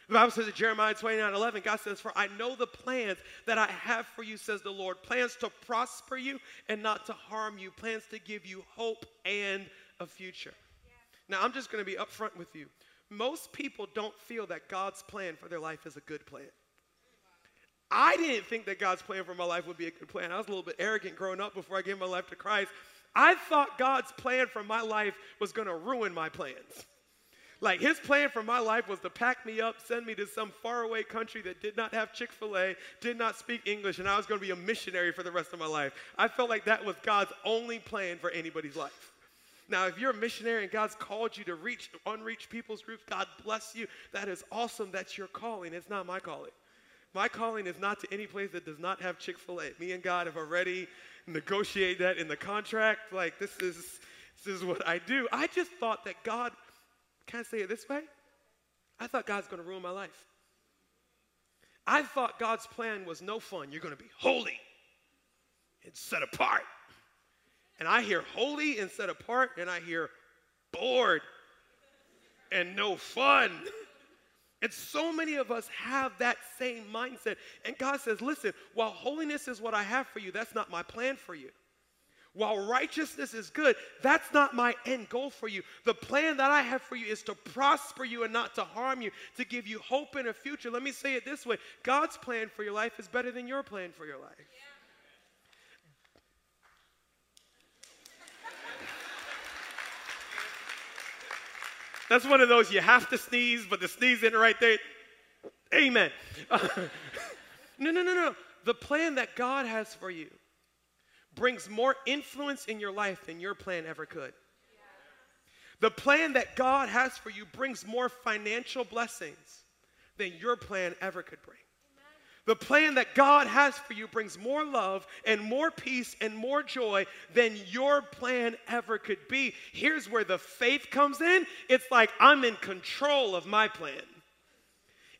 The 0.08 0.16
Bible 0.16 0.32
says 0.32 0.48
in 0.48 0.54
Jeremiah 0.54 0.94
29 0.94 1.34
11, 1.34 1.62
God 1.64 1.80
says, 1.80 2.00
For 2.00 2.12
I 2.16 2.28
know 2.38 2.56
the 2.56 2.68
plans 2.68 3.18
that 3.46 3.58
I 3.58 3.68
have 3.68 4.06
for 4.08 4.24
you, 4.24 4.38
says 4.38 4.62
the 4.62 4.72
Lord. 4.72 5.02
Plans 5.02 5.36
to 5.38 5.50
prosper 5.66 6.18
you 6.18 6.40
and 6.68 6.84
not 6.84 7.06
to 7.06 7.14
harm 7.14 7.58
you, 7.58 7.72
plans 7.72 8.04
to 8.12 8.20
give 8.20 8.46
you 8.46 8.64
hope 8.76 9.06
and 9.26 9.66
a 10.00 10.06
future. 10.06 10.54
Yeah. 10.86 11.38
Now, 11.38 11.44
I'm 11.44 11.54
just 11.54 11.72
going 11.72 11.84
to 11.84 11.90
be 11.90 11.98
upfront 11.98 12.36
with 12.38 12.54
you. 12.56 12.66
Most 13.10 13.54
people 13.54 13.88
don't 13.94 14.18
feel 14.20 14.46
that 14.48 14.68
God's 14.68 15.04
plan 15.04 15.36
for 15.36 15.48
their 15.48 15.60
life 15.60 15.86
is 15.86 15.98
a 15.98 16.02
good 16.02 16.26
plan. 16.26 16.44
I 17.92 18.18
didn't 18.18 18.48
think 18.48 18.66
that 18.66 18.80
God's 18.80 19.04
plan 19.04 19.24
for 19.24 19.36
my 19.36 19.46
life 19.46 19.68
would 19.68 19.78
be 19.78 19.86
a 19.86 19.92
good 19.92 20.08
plan. 20.08 20.32
I 20.32 20.38
was 20.38 20.48
a 20.48 20.50
little 20.50 20.64
bit 20.64 20.78
arrogant 20.80 21.16
growing 21.16 21.40
up 21.40 21.54
before 21.54 21.78
I 21.78 21.84
gave 21.84 22.00
my 22.00 22.08
life 22.08 22.28
to 22.32 22.36
Christ. 22.36 22.72
I 23.16 23.36
thought 23.36 23.78
God's 23.78 24.12
plan 24.14 24.48
for 24.48 24.64
my 24.64 24.82
life 24.82 25.14
was 25.40 25.52
going 25.52 25.68
to 25.68 25.76
ruin 25.76 26.14
my 26.14 26.30
plans. 26.30 26.88
Like 27.64 27.80
his 27.80 27.98
plan 27.98 28.28
for 28.28 28.44
my 28.44 28.60
life 28.60 28.90
was 28.90 29.00
to 29.00 29.10
pack 29.10 29.46
me 29.46 29.62
up, 29.62 29.76
send 29.86 30.06
me 30.06 30.14
to 30.16 30.28
some 30.28 30.52
faraway 30.62 31.02
country 31.02 31.42
that 31.44 31.62
did 31.62 31.78
not 31.78 31.94
have 31.94 32.12
Chick 32.12 32.34
fil 32.34 32.58
A, 32.58 32.76
did 33.00 33.18
not 33.18 33.38
speak 33.38 33.62
English, 33.66 34.00
and 34.00 34.10
I 34.10 34.18
was 34.18 34.26
going 34.26 34.38
to 34.38 34.46
be 34.46 34.52
a 34.52 34.56
missionary 34.58 35.14
for 35.14 35.24
the 35.24 35.32
rest 35.32 35.54
of 35.54 35.60
my 35.60 35.66
life. 35.66 35.94
I 36.18 36.28
felt 36.28 36.50
like 36.50 36.66
that 36.66 36.84
was 36.84 36.98
God's 37.04 37.32
only 37.46 37.80
plan 37.80 38.18
for 38.18 38.32
anybody's 38.32 38.76
life. 38.76 39.14
Now, 39.70 39.88
if 39.88 39.98
you're 39.98 40.12
a 40.12 40.14
missionary 40.14 40.64
and 40.64 40.72
God's 40.74 40.96
called 40.96 41.38
you 41.38 41.46
to 41.46 41.56
reach 41.56 41.90
unreached 42.06 42.50
people's 42.50 42.82
groups, 42.82 43.04
God 43.10 43.28
bless 43.46 43.74
you. 43.74 43.88
That 44.12 44.28
is 44.28 44.44
awesome. 44.52 44.90
That's 44.92 45.18
your 45.18 45.28
calling. 45.28 45.74
It's 45.74 45.90
not 45.90 46.06
my 46.06 46.20
calling. 46.20 46.52
My 47.14 47.30
calling 47.30 47.66
is 47.66 47.80
not 47.80 47.98
to 48.02 48.08
any 48.12 48.28
place 48.28 48.52
that 48.52 48.66
does 48.66 48.80
not 48.80 49.00
have 49.02 49.20
Chick 49.20 49.38
fil 49.38 49.62
A. 49.62 49.70
Me 49.80 49.94
and 49.94 50.04
God 50.04 50.28
have 50.28 50.36
already 50.36 50.86
negotiated 51.28 52.00
that 52.00 52.18
in 52.18 52.28
the 52.28 52.36
contract. 52.36 53.14
Like, 53.14 53.40
this 53.40 53.56
is, 53.60 54.02
this 54.44 54.54
is 54.54 54.66
what 54.66 54.86
I 54.86 54.98
do. 54.98 55.30
I 55.32 55.48
just 55.48 55.72
thought 55.80 56.04
that 56.04 56.22
God 56.26 56.52
can 57.28 57.40
I 57.40 57.44
say 57.44 57.58
it 57.60 57.70
this 57.70 57.88
way? 57.88 58.02
I 59.00 59.08
thought 59.08 59.26
God's 59.26 59.48
going 59.48 59.62
to 59.62 59.68
ruin 59.68 59.82
my 59.82 59.90
life. 59.90 60.26
I 61.86 62.04
thought 62.04 62.40
God's 62.40 62.66
plan 62.68 63.06
was 63.06 63.22
no 63.22 63.40
fun. 63.40 63.72
You're 63.72 63.82
going 63.82 63.96
to 63.96 64.02
be 64.02 64.10
holy 64.18 64.60
and 65.84 65.96
set 65.96 66.24
apart. 66.24 66.62
And 67.80 67.88
I 67.88 68.02
hear 68.02 68.24
holy 68.36 68.80
and 68.80 68.90
set 68.90 69.10
apart, 69.10 69.52
and 69.60 69.70
I 69.70 69.80
hear 69.80 70.10
bored 70.72 71.22
and 72.52 72.76
no 72.76 72.96
fun. 72.96 73.52
And 74.62 74.72
so 74.72 75.12
many 75.12 75.36
of 75.36 75.52
us 75.52 75.68
have 75.78 76.14
that 76.20 76.38
same 76.58 76.86
mindset. 76.94 77.36
And 77.66 77.78
God 77.78 78.00
says, 78.00 78.22
listen, 78.22 78.54
while 78.76 78.92
holiness 78.92 79.50
is 79.50 79.60
what 79.60 79.74
I 79.74 79.84
have 79.84 80.08
for 80.08 80.20
you, 80.20 80.32
that's 80.32 80.56
not 80.56 80.72
my 80.72 80.84
plan 80.84 81.18
for 81.18 81.36
you. 81.36 81.50
While 82.36 82.68
righteousness 82.68 83.36
is 83.36 83.52
good, 83.52 83.76
that's 84.02 84.34
not 84.34 84.56
my 84.56 84.74
end 84.88 85.08
goal 85.10 85.30
for 85.30 85.48
you. 85.48 85.62
The 85.86 85.94
plan 85.94 86.38
that 86.38 86.50
I 86.50 86.64
have 86.64 86.82
for 86.82 86.96
you 86.96 87.06
is 87.06 87.22
to 87.24 87.36
prosper 87.36 88.04
you 88.04 88.24
and 88.24 88.34
not 88.34 88.56
to 88.56 88.64
harm 88.64 89.04
you, 89.04 89.12
to 89.38 89.46
give 89.46 89.68
you 89.68 89.78
hope 89.80 90.16
in 90.16 90.26
a 90.28 90.34
future. 90.34 90.72
Let 90.72 90.82
me 90.82 90.92
say 90.92 91.14
it 91.14 91.26
this 91.26 91.46
way 91.46 91.58
God's 91.84 92.18
plan 92.18 92.50
for 92.50 92.64
your 92.64 92.74
life 92.74 93.00
is 93.00 93.08
better 93.08 93.32
than 93.32 93.48
your 93.48 93.62
plan 93.62 93.92
for 93.92 94.08
your 94.08 94.18
life. 94.18 94.32
That's 102.10 102.26
one 102.26 102.42
of 102.42 102.50
those 102.50 102.72
you 102.72 102.82
have 102.82 103.08
to 103.10 103.18
sneeze, 103.20 103.68
but 103.70 103.80
the 103.80 103.88
sneeze 103.88 104.24
isn't 104.24 104.38
right 104.38 104.60
there. 104.60 104.80
Amen. 105.72 106.10
no, 106.50 107.92
no, 107.92 108.02
no, 108.02 108.16
no. 108.16 108.36
The 108.66 108.74
plan 108.74 109.14
that 109.16 109.36
God 109.36 109.66
has 109.68 109.94
for 109.94 110.10
you 110.10 110.32
brings 111.36 111.70
more 111.70 111.96
influence 112.06 112.66
in 112.66 112.80
your 112.80 112.92
life 112.92 113.26
than 113.26 113.40
your 113.40 113.56
plan 113.56 113.86
ever 113.86 114.06
could. 114.06 114.34
The 115.80 115.92
plan 115.92 116.34
that 116.34 116.56
God 116.56 116.90
has 116.90 117.18
for 117.18 117.30
you 117.30 117.46
brings 117.46 117.86
more 117.86 118.08
financial 118.08 118.84
blessings 118.84 119.64
than 120.18 120.32
your 120.40 120.56
plan 120.56 120.96
ever 121.02 121.24
could 121.24 121.42
bring. 121.42 121.58
The 122.46 122.56
plan 122.56 122.96
that 122.96 123.16
God 123.16 123.48
has 123.48 123.78
for 123.78 123.94
you 123.94 124.08
brings 124.08 124.38
more 124.38 124.66
love 124.66 125.08
and 125.26 125.42
more 125.42 125.72
peace 125.72 126.16
and 126.20 126.36
more 126.36 126.62
joy 126.62 127.06
than 127.34 127.58
your 127.70 128.02
plan 128.02 128.58
ever 128.68 128.98
could 128.98 129.28
be. 129.30 129.54
Here's 129.72 130.10
where 130.10 130.26
the 130.26 130.38
faith 130.38 130.88
comes 130.92 131.22
in. 131.22 131.46
It's 131.70 131.90
like 131.90 132.10
I'm 132.20 132.44
in 132.44 132.56
control 132.58 133.36
of 133.36 133.46
my 133.46 133.70
plan. 133.70 134.02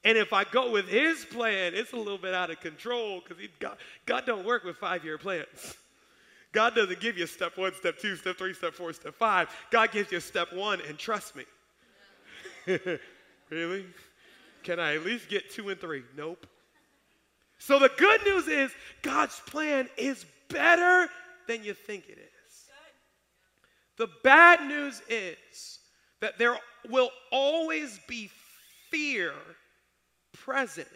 And 0.04 0.18
if 0.18 0.34
I 0.34 0.44
go 0.44 0.72
with 0.72 0.90
his 0.90 1.24
plan, 1.24 1.74
it's 1.76 1.94
a 1.94 1.98
little 1.98 2.18
bit 2.18 2.34
out 2.34 2.52
of 2.52 2.60
control 2.60 3.22
because 3.22 3.42
God, 3.60 3.78
God 4.06 4.26
don't 4.26 4.46
work 4.46 4.66
with 4.66 4.76
five-year 4.76 5.18
plans. 5.18 5.76
God 6.54 6.76
doesn't 6.76 7.00
give 7.00 7.18
you 7.18 7.26
step 7.26 7.58
one, 7.58 7.74
step 7.74 7.98
two, 7.98 8.16
step 8.16 8.38
three, 8.38 8.54
step 8.54 8.74
four, 8.74 8.94
step 8.94 9.16
five. 9.16 9.50
God 9.72 9.92
gives 9.92 10.12
you 10.12 10.20
step 10.20 10.54
one, 10.54 10.80
and 10.88 10.98
trust 10.98 11.36
me. 11.36 11.46
really? 13.50 13.86
Can 14.62 14.80
I 14.80 14.96
at 14.96 15.04
least 15.04 15.30
get 15.30 15.50
two 15.50 15.70
and 15.70 15.82
three? 15.82 16.04
Nope. 16.16 16.46
So 17.58 17.80
the 17.80 17.90
good 17.98 18.24
news 18.24 18.48
is 18.48 18.72
God's 19.02 19.40
plan 19.48 19.90
is 19.98 20.26
better 20.48 21.10
than 21.48 21.64
you 21.64 21.74
think 21.74 22.08
it 22.08 22.20
is. 22.20 22.68
The 23.98 24.10
bad 24.24 24.68
news 24.68 25.02
is 25.10 25.80
that 26.20 26.38
there 26.38 26.58
will 26.90 27.10
always 27.32 28.00
be 28.08 28.30
fear 28.90 29.34
present 30.34 30.88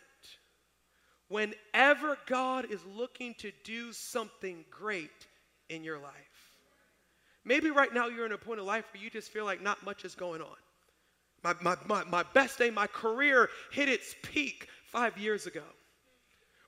whenever 1.29 2.17
God 2.27 2.71
is 2.71 2.79
looking 2.95 3.33
to 3.39 3.51
do 3.63 3.91
something 3.91 4.63
great 4.71 5.27
in 5.69 5.83
your 5.83 5.99
life. 5.99 6.13
Maybe 7.45 7.69
right 7.69 7.93
now 7.93 8.07
you're 8.07 8.25
in 8.25 8.33
a 8.33 8.37
point 8.37 8.59
of 8.59 8.65
life 8.65 8.85
where 8.93 9.01
you 9.01 9.09
just 9.09 9.31
feel 9.31 9.45
like 9.45 9.61
not 9.61 9.83
much 9.83 10.03
is 10.03 10.15
going 10.15 10.41
on. 10.41 10.57
My, 11.43 11.53
my, 11.61 11.75
my, 11.85 12.03
my 12.03 12.23
best 12.33 12.57
day, 12.57 12.69
my 12.69 12.87
career 12.87 13.49
hit 13.71 13.87
its 13.87 14.15
peak 14.21 14.67
five 14.85 15.17
years 15.17 15.45
ago. 15.45 15.63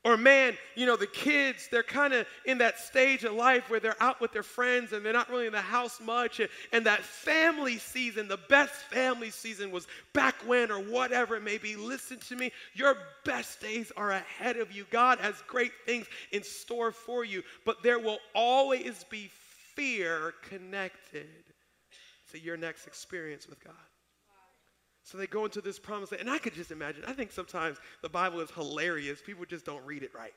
Or, 0.06 0.16
man, 0.16 0.58
you 0.76 0.86
know, 0.86 0.96
the 0.96 1.08
kids, 1.08 1.68
they're 1.70 1.84
kind 1.84 2.14
of 2.14 2.26
in 2.46 2.60
that 2.60 2.80
stage 2.80 3.26
of 3.26 3.34
life 3.34 3.70
where 3.70 3.82
they're 3.82 4.02
out 4.02 4.22
with 4.22 4.32
their 4.32 4.44
friends 4.44 4.94
and 4.94 5.06
they're 5.06 5.12
not 5.12 5.30
really 5.30 5.46
in 5.46 5.52
the 5.52 5.60
house 5.60 6.00
much. 6.00 6.40
And, 6.40 6.50
and, 6.72 6.86
that 6.86 7.02
family 7.02 7.78
season, 7.78 8.30
the 8.30 8.40
best 8.48 8.74
family 8.74 9.30
season 9.30 9.72
was 9.72 9.88
back 10.14 10.36
when 10.48 10.72
or 10.72 10.80
whatever 10.80 11.36
it 11.36 11.44
may 11.44 11.58
be. 11.58 11.76
Listen 11.76 12.18
to 12.30 12.38
me. 12.38 12.54
Your 12.74 12.96
best 13.26 13.60
days 13.60 13.92
are 13.98 14.12
ahead 14.12 14.56
of 14.56 14.72
you. 14.72 14.86
God 14.90 15.20
has 15.20 15.44
great 15.48 15.74
things 15.86 16.08
in 16.32 16.44
store 16.44 16.94
for 16.94 17.26
you, 17.26 17.44
but 17.66 17.84
there 17.84 18.00
will 18.00 18.20
always 18.34 19.04
be 19.10 19.30
fear 19.76 20.34
connected 20.48 21.28
to 22.32 22.40
your 22.40 22.56
next 22.56 22.88
experience 22.88 23.50
with 23.50 23.62
God. 23.62 23.89
So 25.10 25.18
they 25.18 25.26
go 25.26 25.46
into 25.46 25.60
this 25.60 25.80
promise 25.80 26.12
land. 26.12 26.22
And 26.22 26.30
I 26.30 26.38
could 26.38 26.54
just 26.54 26.70
imagine, 26.70 27.04
I 27.08 27.14
think 27.14 27.32
sometimes 27.32 27.78
the 28.04 28.10
Bible 28.10 28.42
is 28.42 28.52
hilarious. 28.52 29.20
People 29.26 29.44
just 29.44 29.66
don't 29.66 29.84
read 29.84 30.04
it 30.04 30.14
right. 30.14 30.34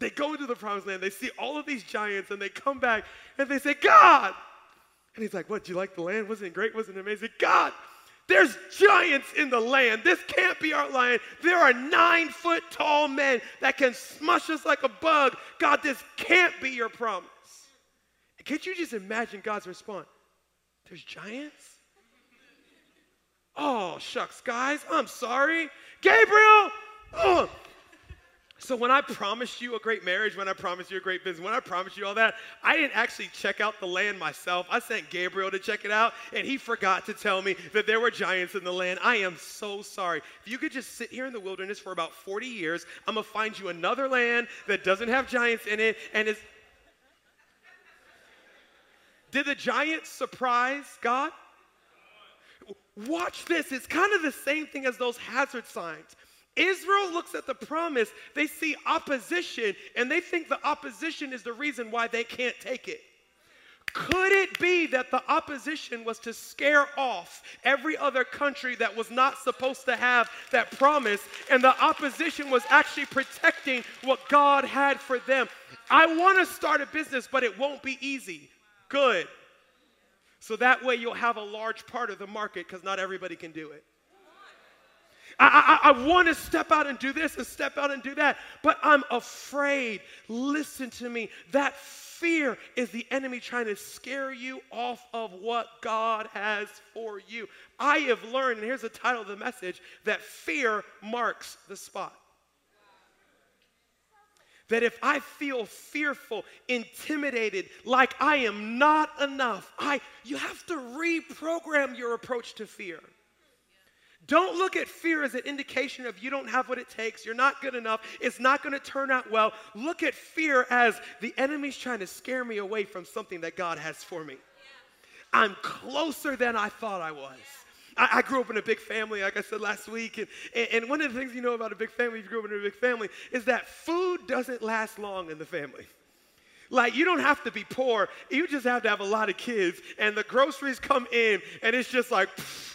They 0.00 0.10
go 0.10 0.32
into 0.32 0.46
the 0.46 0.56
promised 0.56 0.86
land, 0.86 1.00
they 1.00 1.10
see 1.10 1.30
all 1.38 1.58
of 1.58 1.66
these 1.66 1.84
giants, 1.84 2.30
and 2.30 2.42
they 2.42 2.48
come 2.48 2.80
back 2.80 3.04
and 3.38 3.48
they 3.48 3.58
say, 3.58 3.74
God! 3.74 4.34
And 5.14 5.22
he's 5.22 5.34
like, 5.34 5.48
What, 5.48 5.64
do 5.64 5.72
you 5.72 5.76
like 5.76 5.94
the 5.94 6.02
land? 6.02 6.28
Wasn't 6.28 6.46
it 6.46 6.54
great? 6.54 6.74
Wasn't 6.74 6.96
it 6.96 7.00
amazing? 7.00 7.28
God! 7.38 7.72
There's 8.26 8.56
giants 8.76 9.26
in 9.36 9.50
the 9.50 9.60
land. 9.60 10.02
This 10.04 10.18
can't 10.26 10.58
be 10.58 10.72
our 10.72 10.88
land. 10.90 11.20
There 11.42 11.58
are 11.58 11.72
nine 11.72 12.28
foot 12.28 12.62
tall 12.70 13.08
men 13.08 13.40
that 13.60 13.76
can 13.76 13.92
smush 13.92 14.50
us 14.50 14.64
like 14.64 14.82
a 14.84 14.88
bug. 14.88 15.36
God, 15.58 15.80
this 15.82 16.02
can't 16.16 16.54
be 16.62 16.70
your 16.70 16.88
promise. 16.88 17.28
Can't 18.44 18.64
you 18.64 18.74
just 18.74 18.92
imagine 18.92 19.40
God's 19.44 19.66
response? 19.66 20.06
There's 20.88 21.02
giants? 21.02 21.79
Oh, 23.62 23.98
shucks, 23.98 24.40
guys, 24.40 24.80
I'm 24.90 25.06
sorry. 25.06 25.68
Gabriel! 26.00 26.70
So 28.56 28.74
when 28.74 28.90
I 28.90 29.02
promised 29.02 29.60
you 29.60 29.76
a 29.76 29.78
great 29.78 30.02
marriage, 30.02 30.34
when 30.34 30.48
I 30.48 30.54
promised 30.54 30.90
you 30.90 30.96
a 30.96 31.00
great 31.00 31.24
business, 31.24 31.44
when 31.44 31.52
I 31.52 31.60
promised 31.60 31.98
you 31.98 32.06
all 32.06 32.14
that, 32.14 32.36
I 32.62 32.74
didn't 32.74 32.96
actually 32.96 33.28
check 33.34 33.60
out 33.60 33.78
the 33.78 33.86
land 33.86 34.18
myself. 34.18 34.66
I 34.70 34.78
sent 34.78 35.10
Gabriel 35.10 35.50
to 35.50 35.58
check 35.58 35.84
it 35.84 35.90
out, 35.90 36.14
and 36.34 36.46
he 36.46 36.56
forgot 36.56 37.04
to 37.06 37.12
tell 37.12 37.42
me 37.42 37.54
that 37.74 37.86
there 37.86 38.00
were 38.00 38.10
giants 38.10 38.54
in 38.54 38.64
the 38.64 38.72
land. 38.72 38.98
I 39.02 39.16
am 39.16 39.36
so 39.36 39.82
sorry. 39.82 40.22
If 40.42 40.50
you 40.50 40.56
could 40.56 40.72
just 40.72 40.96
sit 40.96 41.10
here 41.10 41.26
in 41.26 41.32
the 41.34 41.40
wilderness 41.40 41.78
for 41.78 41.92
about 41.92 42.14
40 42.14 42.46
years, 42.46 42.86
I'm 43.06 43.16
gonna 43.16 43.24
find 43.24 43.58
you 43.58 43.68
another 43.68 44.08
land 44.08 44.48
that 44.68 44.84
doesn't 44.84 45.08
have 45.08 45.28
giants 45.28 45.66
in 45.66 45.80
it, 45.80 45.98
and 46.14 46.28
is. 46.28 46.38
Did 49.32 49.44
the 49.44 49.54
giants 49.54 50.08
surprise 50.08 50.98
God? 51.02 51.30
Watch 53.06 53.44
this. 53.44 53.72
It's 53.72 53.86
kind 53.86 54.12
of 54.14 54.22
the 54.22 54.32
same 54.32 54.66
thing 54.66 54.86
as 54.86 54.96
those 54.96 55.16
hazard 55.16 55.66
signs. 55.66 56.16
Israel 56.56 57.12
looks 57.12 57.34
at 57.34 57.46
the 57.46 57.54
promise, 57.54 58.10
they 58.34 58.46
see 58.46 58.74
opposition, 58.86 59.74
and 59.96 60.10
they 60.10 60.20
think 60.20 60.48
the 60.48 60.64
opposition 60.66 61.32
is 61.32 61.42
the 61.42 61.52
reason 61.52 61.90
why 61.90 62.08
they 62.08 62.24
can't 62.24 62.56
take 62.60 62.88
it. 62.88 63.00
Could 63.92 64.32
it 64.32 64.58
be 64.58 64.86
that 64.88 65.10
the 65.10 65.22
opposition 65.28 66.04
was 66.04 66.18
to 66.20 66.32
scare 66.32 66.86
off 66.96 67.42
every 67.64 67.96
other 67.96 68.24
country 68.24 68.76
that 68.76 68.94
was 68.94 69.10
not 69.10 69.38
supposed 69.38 69.84
to 69.86 69.96
have 69.96 70.30
that 70.52 70.70
promise, 70.72 71.22
and 71.50 71.62
the 71.62 71.80
opposition 71.82 72.50
was 72.50 72.62
actually 72.68 73.06
protecting 73.06 73.82
what 74.02 74.20
God 74.28 74.64
had 74.64 75.00
for 75.00 75.18
them? 75.20 75.48
I 75.90 76.06
want 76.06 76.38
to 76.38 76.46
start 76.46 76.80
a 76.80 76.86
business, 76.86 77.28
but 77.30 77.42
it 77.42 77.58
won't 77.58 77.82
be 77.82 77.98
easy. 78.00 78.48
Good. 78.88 79.26
So 80.40 80.56
that 80.56 80.82
way 80.82 80.96
you'll 80.96 81.14
have 81.14 81.36
a 81.36 81.42
large 81.42 81.86
part 81.86 82.10
of 82.10 82.18
the 82.18 82.26
market 82.26 82.66
because 82.66 82.82
not 82.82 82.98
everybody 82.98 83.36
can 83.36 83.52
do 83.52 83.70
it. 83.70 83.84
I, 85.38 85.78
I, 85.82 85.90
I 85.90 86.06
want 86.06 86.28
to 86.28 86.34
step 86.34 86.70
out 86.72 86.86
and 86.86 86.98
do 86.98 87.12
this 87.12 87.36
and 87.36 87.46
step 87.46 87.78
out 87.78 87.90
and 87.90 88.02
do 88.02 88.14
that, 88.16 88.36
but 88.62 88.78
I'm 88.82 89.04
afraid. 89.10 90.00
Listen 90.28 90.90
to 90.90 91.08
me. 91.08 91.30
That 91.52 91.76
fear 91.76 92.58
is 92.76 92.90
the 92.90 93.06
enemy 93.10 93.40
trying 93.40 93.66
to 93.66 93.76
scare 93.76 94.32
you 94.32 94.60
off 94.70 95.06
of 95.14 95.32
what 95.32 95.66
God 95.80 96.26
has 96.34 96.68
for 96.92 97.20
you. 97.26 97.48
I 97.78 97.98
have 97.98 98.22
learned, 98.24 98.58
and 98.58 98.66
here's 98.66 98.82
the 98.82 98.90
title 98.90 99.22
of 99.22 99.28
the 99.28 99.36
message, 99.36 99.80
that 100.04 100.20
fear 100.20 100.84
marks 101.02 101.56
the 101.68 101.76
spot 101.76 102.19
that 104.70 104.82
if 104.82 104.98
I 105.02 105.20
feel 105.20 105.66
fearful, 105.66 106.44
intimidated, 106.68 107.68
like 107.84 108.14
I 108.20 108.36
am 108.36 108.78
not 108.78 109.10
enough, 109.20 109.70
I 109.78 110.00
you 110.24 110.36
have 110.36 110.66
to 110.66 110.74
reprogram 110.74 111.96
your 111.96 112.14
approach 112.14 112.54
to 112.54 112.66
fear. 112.66 112.98
Don't 114.26 114.56
look 114.56 114.76
at 114.76 114.86
fear 114.86 115.24
as 115.24 115.34
an 115.34 115.42
indication 115.44 116.06
of 116.06 116.22
you 116.22 116.30
don't 116.30 116.48
have 116.48 116.68
what 116.68 116.78
it 116.78 116.88
takes, 116.88 117.26
you're 117.26 117.34
not 117.34 117.60
good 117.60 117.74
enough, 117.74 118.00
it's 118.20 118.38
not 118.38 118.62
going 118.62 118.72
to 118.72 118.78
turn 118.78 119.10
out 119.10 119.30
well. 119.30 119.52
Look 119.74 120.02
at 120.02 120.14
fear 120.14 120.66
as 120.70 121.00
the 121.20 121.34
enemy's 121.36 121.76
trying 121.76 121.98
to 121.98 122.06
scare 122.06 122.44
me 122.44 122.58
away 122.58 122.84
from 122.84 123.04
something 123.04 123.40
that 123.40 123.56
God 123.56 123.78
has 123.78 123.96
for 123.96 124.24
me. 124.24 124.36
I'm 125.32 125.56
closer 125.62 126.36
than 126.36 126.56
I 126.56 126.68
thought 126.68 127.00
I 127.00 127.12
was. 127.12 127.38
I, 128.00 128.08
I, 128.14 128.22
grew 128.22 128.40
up 128.40 128.48
in 128.48 128.56
a 128.56 128.62
big 128.62 128.78
family, 128.78 129.20
like 129.20 129.36
I 129.36 129.42
said 129.42 129.60
last 129.60 129.86
week. 129.86 130.16
And, 130.16 130.26
and 130.72 130.88
one 130.88 131.02
of 131.02 131.12
the 131.12 131.20
things 131.20 131.34
you 131.34 131.42
know 131.42 131.52
about 131.52 131.70
a 131.70 131.76
big 131.76 131.90
family, 131.90 132.20
if 132.20 132.24
you 132.24 132.30
grew 132.30 132.38
up 132.40 132.50
in 132.50 132.58
a 132.58 132.62
big 132.62 132.74
family, 132.74 133.10
is 133.30 133.44
that 133.44 133.68
food 133.68 134.26
doesn't 134.26 134.62
last 134.62 134.98
long 134.98 135.30
in 135.30 135.38
the 135.38 135.44
family. 135.44 135.84
Like, 136.70 136.94
you 136.96 137.04
don't 137.04 137.20
have 137.20 137.44
to 137.44 137.50
be 137.50 137.64
poor, 137.68 138.08
you 138.30 138.48
just 138.48 138.64
have 138.64 138.82
to 138.84 138.88
have 138.88 139.00
a 139.00 139.04
lot 139.04 139.28
of 139.28 139.36
kids. 139.36 139.80
And 139.98 140.16
the 140.16 140.22
groceries 140.22 140.78
come 140.78 141.06
in, 141.12 141.42
and 141.62 141.76
it's 141.76 141.90
just 141.90 142.10
like, 142.10 142.34
pfft, 142.36 142.69